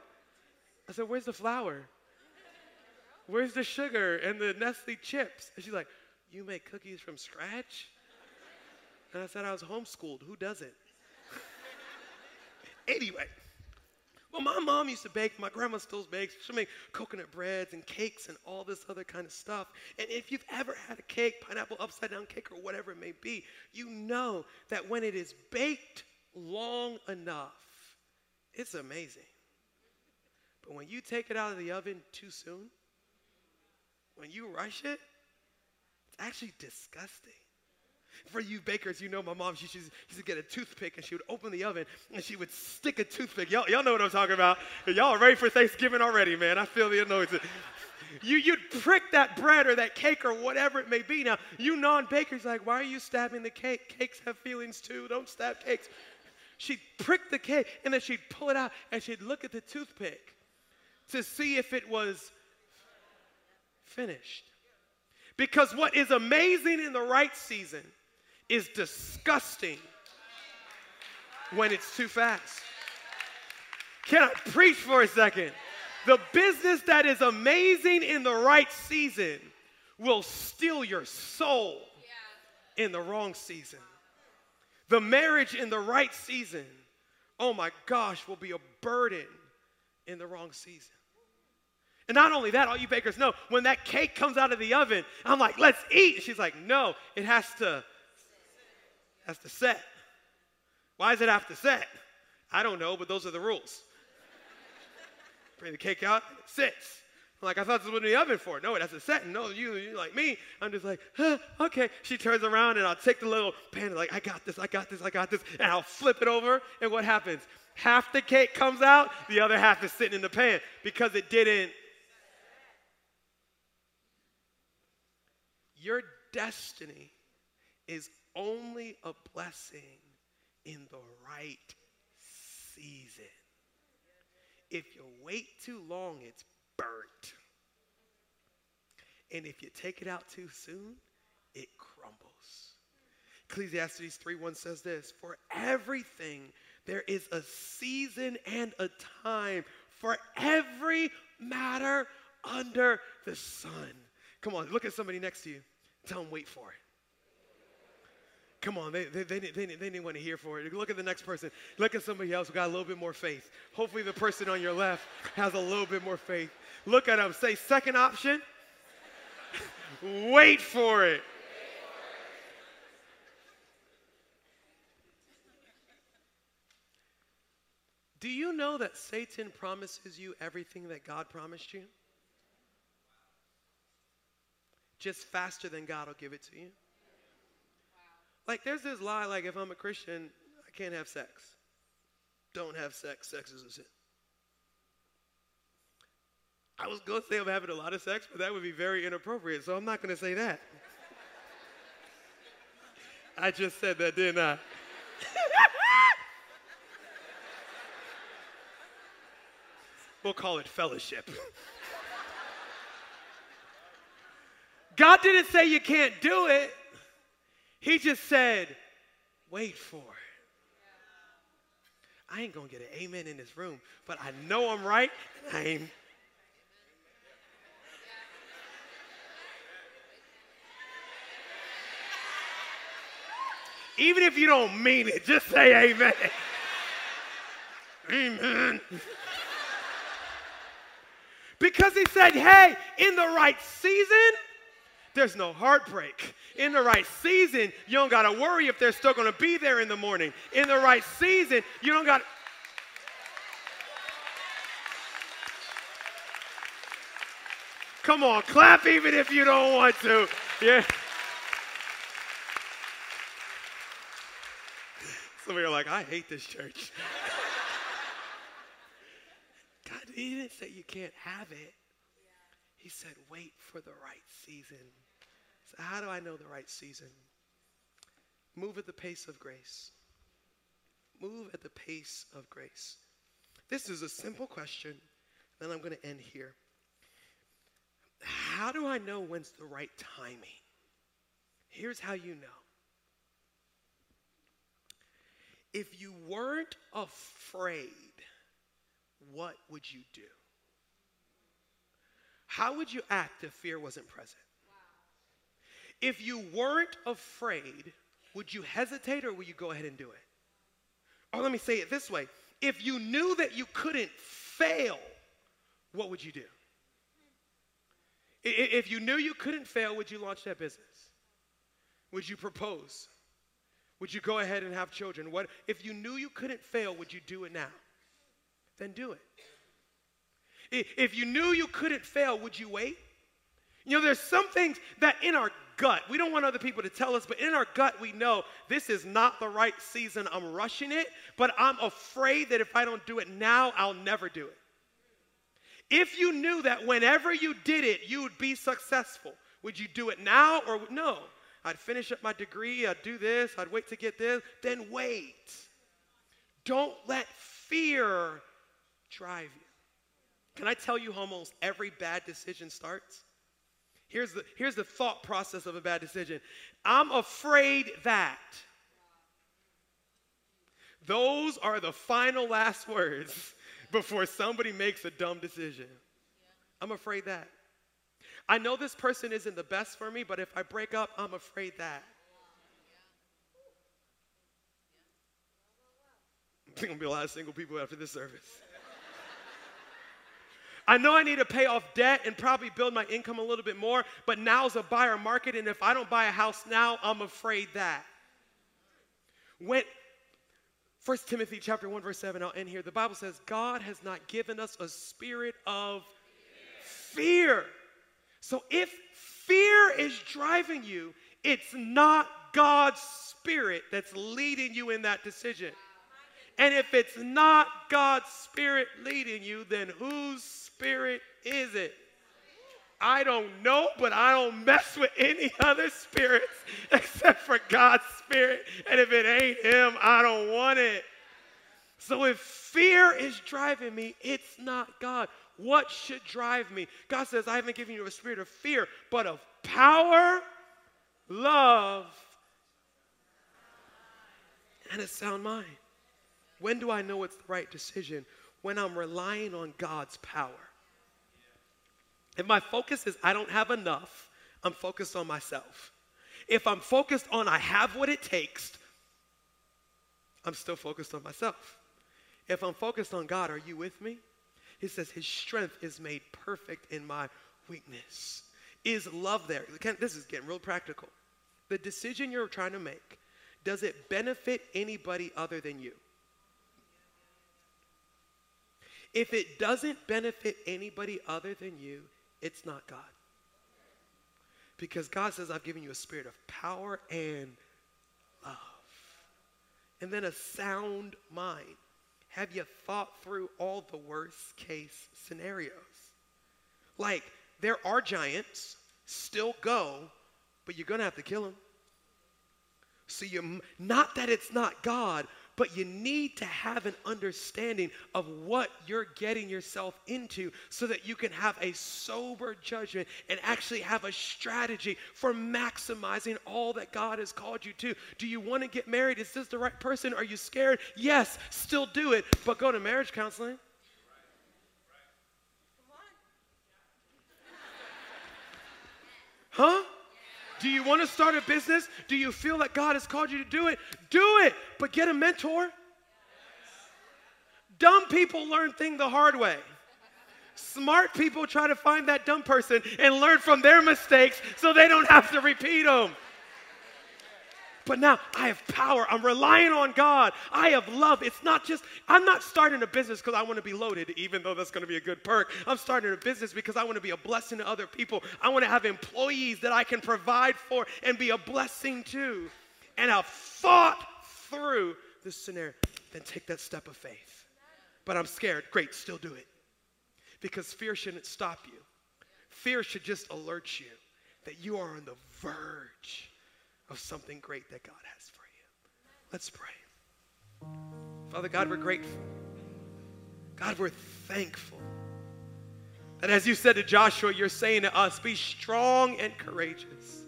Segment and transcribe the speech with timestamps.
[0.90, 1.84] I said, where's the flour?
[3.28, 5.52] Where's the sugar and the Nestle chips?
[5.56, 5.88] And she's like,
[6.32, 7.88] you make cookies from scratch?
[9.14, 10.24] And I said, I was homeschooled.
[10.24, 10.74] Who does it?
[12.88, 13.26] anyway,
[14.34, 15.40] well, my mom used to bake.
[15.40, 16.34] My grandma still bakes.
[16.44, 19.68] She'll make coconut breads and cakes and all this other kind of stuff.
[20.00, 23.14] And if you've ever had a cake, pineapple upside down cake or whatever it may
[23.22, 26.04] be, you know that when it is baked
[26.36, 27.52] long enough,
[28.54, 29.24] it's amazing.
[30.66, 32.70] But when you take it out of the oven too soon,
[34.16, 35.00] when you rush it,
[36.08, 37.34] it's actually disgusting.
[38.28, 41.06] For you bakers, you know my mom, she, she used to get a toothpick and
[41.06, 43.50] she would open the oven and she would stick a toothpick.
[43.50, 44.60] Y'all, y'all know what I'm talking about.
[44.88, 46.60] Y'all ready for Thanksgiving already, man.
[46.60, 47.40] I feel the anointing.
[48.22, 51.24] You, you'd prick that bread or that cake or whatever it may be.
[51.24, 53.98] Now, you non bakers, like, why are you stabbing the cake?
[53.98, 55.08] Cakes have feelings too.
[55.08, 55.90] Don't stab cakes.
[56.64, 59.60] She'd prick the cake and then she'd pull it out and she'd look at the
[59.60, 60.34] toothpick
[61.12, 62.32] to see if it was
[63.84, 64.46] finished.
[65.36, 67.84] Because what is amazing in the right season
[68.48, 69.78] is disgusting
[71.54, 72.62] when it's too fast.
[74.06, 75.52] Can I preach for a second?
[76.06, 79.42] The business that is amazing in the right season
[79.98, 81.82] will steal your soul
[82.78, 83.80] in the wrong season.
[84.90, 86.66] The marriage in the right season,
[87.40, 89.26] oh my gosh, will be a burden
[90.08, 90.92] in the wrong season.
[92.08, 94.74] And not only that, all you bakers know, when that cake comes out of the
[94.74, 96.22] oven, I'm like, let's eat.
[96.22, 97.84] she's like, no, it has to,
[99.26, 99.80] has to set.
[100.98, 101.88] Why does it have to set?
[102.52, 103.82] I don't know, but those are the rules.
[105.60, 107.03] Bring the cake out, it sits.
[107.44, 108.62] I'm like, I thought this was in the oven for.
[108.62, 109.28] No, it has to set.
[109.28, 110.38] No, you, you like me.
[110.62, 111.90] I'm just like, huh, okay.
[112.02, 114.68] She turns around and I'll take the little pan and like, I got this, I
[114.68, 115.42] got this, I got this.
[115.60, 116.62] And I'll flip it over.
[116.82, 117.42] And what happens?
[117.76, 121.30] Half the cake comes out, the other half is sitting in the pan because it
[121.30, 121.72] didn't
[125.76, 127.12] Your destiny
[127.90, 130.00] is only a blessing
[130.64, 131.76] in the right
[132.74, 133.26] season.
[134.72, 136.46] If you wait too long, it's
[136.78, 137.34] burnt.
[139.32, 140.96] And if you take it out too soon,
[141.54, 142.74] it crumbles.
[143.50, 146.52] Ecclesiastes 3:1 says this, "For everything
[146.86, 148.90] there is a season and a
[149.24, 149.66] time
[150.00, 152.08] for every matter
[152.44, 154.08] under the sun."
[154.42, 155.64] Come on, look at somebody next to you.
[156.08, 156.80] Tell them, wait for it.
[158.60, 160.74] Come on, they, they, they, they, they didn't want to hear for it.
[160.74, 161.52] Look at the next person.
[161.78, 163.50] Look at somebody else who got a little bit more faith.
[163.74, 165.06] Hopefully, the person on your left
[165.36, 166.50] has a little bit more faith.
[166.86, 167.34] Look at them.
[167.34, 168.42] Say, second option,
[170.32, 171.22] wait for it.
[178.20, 181.84] Do you know that Satan promises you everything that God promised you?
[185.04, 186.68] just faster than God will give it to you.
[188.48, 190.30] Like, there's this lie, like, if I'm a Christian,
[190.66, 191.30] I can't have sex.
[192.54, 193.30] Don't have sex.
[193.30, 193.86] Sex is a sin.
[196.80, 198.72] I was going to say I'm having a lot of sex, but that would be
[198.72, 200.60] very inappropriate, so I'm not going to say that.
[203.38, 204.58] I just said that, didn't I?
[210.24, 211.30] we'll call it fellowship.
[214.96, 216.72] God didn't say you can't do it.
[217.80, 218.68] He just said,
[219.50, 220.04] wait for it.
[222.30, 225.12] I ain't gonna get an amen in this room, but I know I'm right.
[225.54, 225.90] I ain't.
[233.98, 236.14] Even if you don't mean it, just say amen.
[238.12, 238.82] amen.
[241.60, 244.32] because he said, hey, in the right season,
[245.14, 246.34] there's no heartbreak.
[246.58, 249.58] In the right season, you don't got to worry if they're still going to be
[249.58, 250.34] there in the morning.
[250.54, 252.24] In the right season, you don't got to.
[258.02, 260.28] Come on, clap even if you don't want to.
[260.62, 260.84] Yeah.
[265.46, 266.92] Some of you are like, I hate this church.
[269.90, 271.74] God, He didn't say you can't have it.
[272.78, 274.78] He said, wait for the right season.
[275.72, 277.08] So, how do I know the right season?
[278.56, 279.92] Move at the pace of grace.
[281.22, 282.98] Move at the pace of grace.
[283.70, 284.96] This is a simple question,
[285.60, 286.54] then I'm going to end here.
[288.22, 290.38] How do I know when's the right timing?
[291.70, 292.63] Here's how you know.
[295.74, 297.90] If you weren't afraid,
[299.32, 300.22] what would you do?
[302.46, 304.38] How would you act if fear wasn't present?
[306.02, 307.94] If you weren't afraid,
[308.36, 311.36] would you hesitate or would you go ahead and do it?
[311.36, 312.28] Or let me say it this way
[312.62, 315.00] if you knew that you couldn't fail,
[315.94, 316.44] what would you do?
[318.44, 321.12] If you knew you couldn't fail, would you launch that business?
[322.12, 323.08] Would you propose?
[324.00, 325.32] Would you go ahead and have children?
[325.32, 327.68] What if you knew you couldn't fail, would you do it now?
[328.80, 329.20] Then do it.
[330.98, 332.98] If you knew you couldn't fail, would you wait?
[333.86, 336.90] You know, there's some things that in our gut, we don't want other people to
[336.90, 340.28] tell us, but in our gut, we know this is not the right season.
[340.32, 344.30] I'm rushing it, but I'm afraid that if I don't do it now, I'll never
[344.30, 344.58] do it.
[345.90, 350.10] If you knew that whenever you did it, you would be successful, would you do
[350.10, 351.20] it now or no?
[351.66, 355.54] I'd finish up my degree, I'd do this, I'd wait to get this, then wait.
[356.66, 358.42] Don't let fear
[359.10, 359.62] drive you.
[360.56, 363.24] Can I tell you how almost every bad decision starts?
[364.08, 366.40] Here's the, here's the thought process of a bad decision
[366.86, 368.38] I'm afraid that.
[371.06, 373.54] Those are the final last words
[373.92, 375.88] before somebody makes a dumb decision.
[376.82, 377.48] I'm afraid that.
[378.48, 381.34] I know this person isn't the best for me, but if I break up, I'm
[381.34, 382.04] afraid that.
[386.76, 388.42] There's gonna be a lot of single people after this service.
[390.88, 393.64] I know I need to pay off debt and probably build my income a little
[393.64, 396.98] bit more, but now's a buyer market, and if I don't buy a house now,
[397.02, 398.04] I'm afraid that.
[399.60, 399.84] When
[401.06, 402.82] 1 Timothy chapter 1, verse 7, I'll end here.
[402.82, 406.04] The Bible says, God has not given us a spirit of
[406.84, 407.66] fear.
[408.44, 411.14] So if fear is driving you,
[411.46, 415.72] it's not God's spirit that's leading you in that decision.
[416.58, 421.94] And if it's not God's spirit leading you, then whose spirit is it?
[423.00, 426.52] I don't know, but I don't mess with any other spirits
[426.92, 428.64] except for God's spirit.
[428.92, 431.06] And if it ain't Him, I don't want it.
[431.98, 435.30] So if fear is driving me, it's not God.
[435.58, 436.88] What should drive me?
[437.08, 440.42] God says, I haven't given you a spirit of fear, but of power,
[441.30, 442.06] love,
[444.92, 445.66] and a sound mind.
[446.60, 448.26] When do I know it's the right decision?
[448.62, 450.50] When I'm relying on God's power.
[452.38, 454.30] If my focus is I don't have enough,
[454.64, 455.92] I'm focused on myself.
[456.48, 458.72] If I'm focused on I have what it takes,
[460.46, 461.78] I'm still focused on myself.
[462.48, 464.18] If I'm focused on God, are you with me?
[464.84, 467.30] He says, His strength is made perfect in my
[467.70, 468.44] weakness.
[468.84, 469.64] Is love there?
[469.98, 471.08] This is getting real practical.
[471.70, 473.18] The decision you're trying to make,
[473.64, 475.94] does it benefit anybody other than you?
[479.14, 482.02] If it doesn't benefit anybody other than you,
[482.42, 483.00] it's not God.
[484.76, 487.56] Because God says, I've given you a spirit of power and
[488.46, 488.58] love.
[490.02, 491.78] And then a sound mind.
[492.36, 495.72] Have you thought through all the worst case scenarios?
[496.98, 497.24] Like,
[497.62, 498.76] there are giants,
[499.06, 500.00] still go,
[500.66, 501.56] but you're going to have to kill them.
[503.06, 508.28] So you not that it's not God, but you need to have an understanding of
[508.46, 513.82] what you're getting yourself into so that you can have a sober judgment and actually
[513.82, 517.96] have a strategy for maximizing all that God has called you to.
[518.18, 519.20] Do you want to get married?
[519.20, 520.14] Is this the right person?
[520.14, 520.80] Are you scared?
[520.96, 523.58] Yes, still do it, but go to marriage counseling.
[529.52, 529.84] Huh?
[530.64, 531.90] Do you want to start a business?
[532.08, 533.78] Do you feel that God has called you to do it?
[534.10, 535.70] Do it, but get a mentor.
[537.80, 539.58] Dumb people learn things the hard way.
[540.56, 544.88] Smart people try to find that dumb person and learn from their mistakes so they
[544.88, 546.12] don't have to repeat them.
[547.86, 549.06] But now I have power.
[549.10, 550.34] I'm relying on God.
[550.52, 551.22] I have love.
[551.22, 554.42] It's not just, I'm not starting a business because I want to be loaded, even
[554.44, 555.52] though that's going to be a good perk.
[555.68, 558.24] I'm starting a business because I want to be a blessing to other people.
[558.42, 562.50] I want to have employees that I can provide for and be a blessing to.
[562.98, 564.06] And I've thought
[564.50, 565.74] through this scenario.
[566.12, 567.46] Then take that step of faith.
[568.06, 568.66] But I'm scared.
[568.72, 569.48] Great, still do it.
[570.42, 571.80] Because fear shouldn't stop you,
[572.50, 573.86] fear should just alert you
[574.46, 576.33] that you are on the verge
[576.90, 578.66] of something great that God has for you.
[579.32, 579.70] Let's pray.
[581.30, 582.22] Father God, we're grateful.
[583.56, 584.80] God, we're thankful.
[586.24, 590.22] that as you said to Joshua, you're saying to us, be strong and courageous,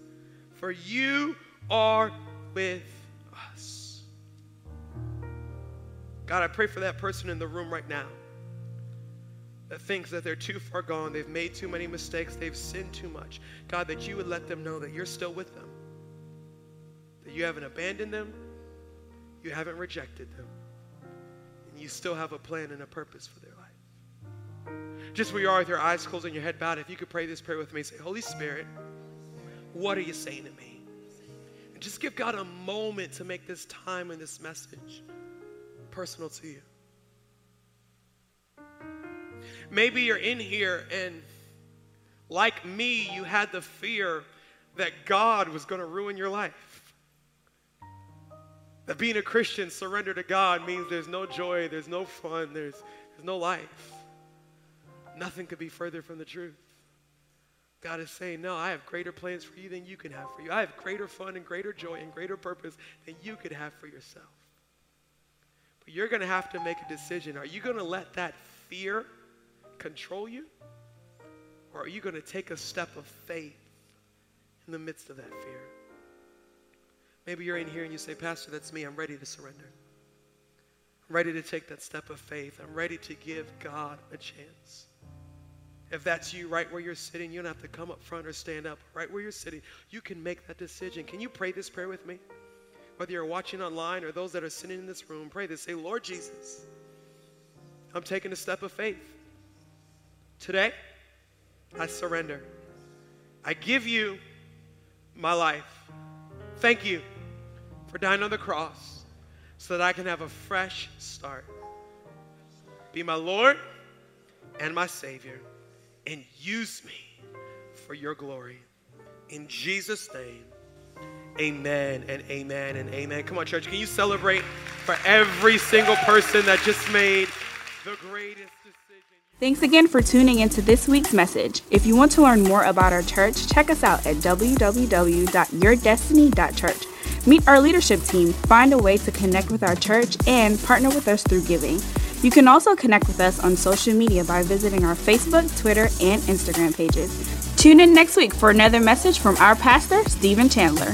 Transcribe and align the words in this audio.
for 0.55 0.71
you 0.71 1.37
are 1.69 2.11
with 2.53 2.83
us. 3.53 4.01
God, 6.25 6.43
I 6.43 6.47
pray 6.47 6.67
for 6.67 6.81
that 6.81 6.97
person 6.97 7.29
in 7.29 7.39
the 7.39 7.47
room 7.47 7.71
right 7.71 7.87
now 7.87 8.07
that 9.69 9.81
thinks 9.81 10.09
that 10.09 10.25
they're 10.25 10.35
too 10.35 10.59
far 10.59 10.81
gone, 10.81 11.13
they've 11.13 11.29
made 11.29 11.55
too 11.55 11.69
many 11.69 11.87
mistakes, 11.87 12.35
they've 12.35 12.57
sinned 12.57 12.91
too 12.91 13.07
much. 13.07 13.39
God, 13.69 13.87
that 13.87 14.05
you 14.05 14.17
would 14.17 14.27
let 14.27 14.49
them 14.49 14.65
know 14.65 14.79
that 14.79 14.91
you're 14.91 15.05
still 15.05 15.31
with 15.31 15.55
them, 15.55 15.69
that 17.25 17.33
you 17.33 17.43
haven't 17.43 17.63
abandoned 17.63 18.13
them, 18.13 18.33
you 19.43 19.51
haven't 19.51 19.77
rejected 19.77 20.31
them, 20.37 20.47
and 21.69 21.79
you 21.79 21.87
still 21.87 22.15
have 22.15 22.31
a 22.31 22.39
plan 22.39 22.71
and 22.71 22.81
a 22.81 22.87
purpose 22.87 23.27
for 23.27 23.39
their 23.41 23.51
life. 23.51 25.13
Just 25.13 25.33
where 25.33 25.41
you 25.41 25.49
are 25.49 25.59
with 25.59 25.69
your 25.69 25.79
eyes 25.79 26.05
closed 26.05 26.25
and 26.25 26.33
your 26.33 26.43
head 26.43 26.59
bowed, 26.59 26.77
if 26.77 26.89
you 26.89 26.95
could 26.95 27.09
pray 27.09 27.25
this 27.25 27.41
prayer 27.41 27.57
with 27.57 27.73
me, 27.73 27.83
say, 27.83 27.97
Holy 27.97 28.21
Spirit, 28.21 28.65
what 29.73 29.97
are 29.97 30.01
you 30.01 30.13
saying 30.13 30.43
to 30.45 30.51
me? 30.51 30.81
And 31.73 31.81
just 31.81 31.99
give 31.99 32.15
God 32.15 32.35
a 32.35 32.43
moment 32.43 33.13
to 33.13 33.23
make 33.23 33.45
this 33.47 33.65
time 33.65 34.11
and 34.11 34.19
this 34.19 34.39
message 34.41 35.03
personal 35.91 36.29
to 36.29 36.47
you. 36.47 36.61
Maybe 39.69 40.01
you're 40.03 40.17
in 40.17 40.39
here 40.39 40.85
and, 40.91 41.21
like 42.29 42.65
me, 42.65 43.09
you 43.13 43.23
had 43.23 43.51
the 43.51 43.61
fear 43.61 44.23
that 44.75 44.91
God 45.05 45.49
was 45.49 45.65
going 45.65 45.79
to 45.79 45.87
ruin 45.87 46.17
your 46.17 46.29
life. 46.29 46.74
That 48.85 48.97
being 48.97 49.17
a 49.17 49.21
Christian, 49.21 49.69
surrender 49.69 50.13
to 50.13 50.23
God, 50.23 50.65
means 50.67 50.89
there's 50.89 51.07
no 51.07 51.25
joy, 51.25 51.67
there's 51.67 51.87
no 51.87 52.05
fun, 52.05 52.53
there's, 52.53 52.75
there's 53.15 53.25
no 53.25 53.37
life. 53.37 53.91
Nothing 55.17 55.47
could 55.47 55.59
be 55.59 55.69
further 55.69 56.01
from 56.01 56.17
the 56.17 56.25
truth. 56.25 56.55
God 57.81 57.99
is 57.99 58.11
saying, 58.11 58.41
No, 58.41 58.55
I 58.55 58.71
have 58.71 58.85
greater 58.85 59.11
plans 59.11 59.43
for 59.43 59.59
you 59.59 59.69
than 59.69 59.85
you 59.85 59.97
can 59.97 60.11
have 60.11 60.27
for 60.35 60.41
you. 60.41 60.51
I 60.51 60.59
have 60.59 60.75
greater 60.77 61.07
fun 61.07 61.35
and 61.35 61.45
greater 61.45 61.71
joy 61.71 61.95
and 61.95 62.13
greater 62.13 62.37
purpose 62.37 62.75
than 63.05 63.15
you 63.23 63.35
could 63.35 63.51
have 63.51 63.73
for 63.73 63.87
yourself. 63.87 64.25
But 65.83 65.93
you're 65.93 66.07
going 66.07 66.21
to 66.21 66.27
have 66.27 66.49
to 66.51 66.59
make 66.63 66.77
a 66.83 66.89
decision. 66.89 67.37
Are 67.37 67.45
you 67.45 67.61
going 67.61 67.77
to 67.77 67.83
let 67.83 68.13
that 68.13 68.33
fear 68.69 69.05
control 69.77 70.27
you? 70.27 70.45
Or 71.73 71.81
are 71.81 71.87
you 71.87 72.01
going 72.01 72.15
to 72.15 72.21
take 72.21 72.51
a 72.51 72.57
step 72.57 72.95
of 72.97 73.05
faith 73.05 73.59
in 74.65 74.73
the 74.73 74.79
midst 74.79 75.09
of 75.09 75.17
that 75.17 75.29
fear? 75.29 75.61
Maybe 77.25 77.43
you're 77.43 77.57
in 77.57 77.67
here 77.67 77.83
and 77.83 77.91
you 77.91 77.97
say, 77.97 78.13
Pastor, 78.13 78.51
that's 78.51 78.71
me. 78.71 78.83
I'm 78.83 78.95
ready 78.95 79.17
to 79.17 79.25
surrender. 79.25 79.69
I'm 81.09 81.15
ready 81.15 81.33
to 81.33 81.41
take 81.41 81.67
that 81.69 81.81
step 81.81 82.09
of 82.09 82.19
faith. 82.19 82.59
I'm 82.63 82.73
ready 82.73 82.97
to 82.97 83.15
give 83.15 83.51
God 83.59 83.99
a 84.13 84.17
chance. 84.17 84.85
If 85.91 86.03
that's 86.03 86.33
you 86.33 86.47
right 86.47 86.71
where 86.71 86.81
you're 86.81 86.95
sitting, 86.95 87.31
you 87.31 87.41
don't 87.41 87.47
have 87.47 87.61
to 87.61 87.67
come 87.67 87.89
up 87.89 88.01
front 88.01 88.27
or 88.27 88.33
stand 88.33 88.65
up. 88.67 88.79
Right 88.93 89.11
where 89.11 89.21
you're 89.21 89.31
sitting, 89.31 89.61
you 89.89 90.01
can 90.01 90.21
make 90.21 90.45
that 90.47 90.57
decision. 90.57 91.03
Can 91.03 91.19
you 91.19 91.29
pray 91.29 91.51
this 91.51 91.69
prayer 91.69 91.87
with 91.87 92.05
me? 92.05 92.19
Whether 92.97 93.11
you're 93.11 93.25
watching 93.25 93.61
online 93.61 94.03
or 94.03 94.11
those 94.11 94.31
that 94.31 94.43
are 94.43 94.49
sitting 94.49 94.79
in 94.79 94.85
this 94.85 95.09
room, 95.09 95.29
pray 95.29 95.47
this. 95.47 95.61
Say, 95.61 95.73
Lord 95.73 96.03
Jesus, 96.03 96.65
I'm 97.93 98.03
taking 98.03 98.31
a 98.31 98.35
step 98.35 98.61
of 98.61 98.71
faith. 98.71 98.97
Today, 100.39 100.73
I 101.79 101.87
surrender. 101.87 102.41
I 103.43 103.53
give 103.53 103.87
you 103.87 104.17
my 105.15 105.33
life. 105.33 105.83
Thank 106.57 106.85
you 106.85 107.01
for 107.95 107.99
dying 107.99 108.21
on 108.21 108.29
the 108.29 108.37
cross 108.37 109.05
so 109.57 109.77
that 109.77 109.81
I 109.81 109.93
can 109.93 110.05
have 110.05 110.19
a 110.19 110.27
fresh 110.27 110.89
start. 110.97 111.45
Be 112.91 113.03
my 113.03 113.13
Lord 113.13 113.55
and 114.59 114.75
my 114.75 114.85
Savior 114.85 115.39
and 116.05 116.21
use 116.37 116.81
me 116.83 116.91
for 117.87 117.93
your 117.93 118.13
glory. 118.13 118.59
In 119.29 119.47
Jesus' 119.47 120.09
name, 120.13 120.43
amen 121.39 122.03
and 122.09 122.21
amen 122.29 122.75
and 122.75 122.93
amen. 122.93 123.23
Come 123.23 123.37
on, 123.37 123.45
church, 123.45 123.67
can 123.67 123.75
you 123.75 123.85
celebrate 123.85 124.41
for 124.41 124.97
every 125.05 125.57
single 125.57 125.95
person 125.95 126.45
that 126.47 126.59
just 126.65 126.91
made 126.91 127.29
the 127.85 127.95
greatest 128.01 128.51
decision? 128.61 129.03
Thanks 129.39 129.61
again 129.61 129.87
for 129.87 130.01
tuning 130.01 130.39
into 130.39 130.61
this 130.61 130.89
week's 130.89 131.13
message. 131.13 131.61
If 131.71 131.85
you 131.85 131.95
want 131.95 132.11
to 132.11 132.23
learn 132.23 132.43
more 132.43 132.65
about 132.65 132.91
our 132.91 133.03
church, 133.03 133.47
check 133.47 133.69
us 133.69 133.85
out 133.85 134.05
at 134.05 134.17
www.yourdestiny.church. 134.17 136.84
Meet 137.27 137.47
our 137.47 137.59
leadership 137.59 138.01
team, 138.03 138.33
find 138.33 138.71
a 138.73 138.77
way 138.77 138.97
to 138.97 139.11
connect 139.11 139.49
with 139.49 139.63
our 139.63 139.75
church, 139.75 140.15
and 140.27 140.61
partner 140.63 140.89
with 140.89 141.07
us 141.07 141.23
through 141.23 141.43
giving. 141.43 141.81
You 142.21 142.31
can 142.31 142.47
also 142.47 142.75
connect 142.75 143.07
with 143.07 143.19
us 143.19 143.39
on 143.39 143.55
social 143.55 143.93
media 143.93 144.23
by 144.23 144.43
visiting 144.43 144.85
our 144.85 144.95
Facebook, 144.95 145.45
Twitter, 145.59 145.89
and 146.01 146.21
Instagram 146.23 146.75
pages. 146.75 147.55
Tune 147.55 147.79
in 147.79 147.93
next 147.93 148.15
week 148.15 148.33
for 148.33 148.51
another 148.51 148.79
message 148.79 149.19
from 149.19 149.37
our 149.37 149.55
pastor, 149.55 150.03
Stephen 150.09 150.49
Chandler. 150.49 150.93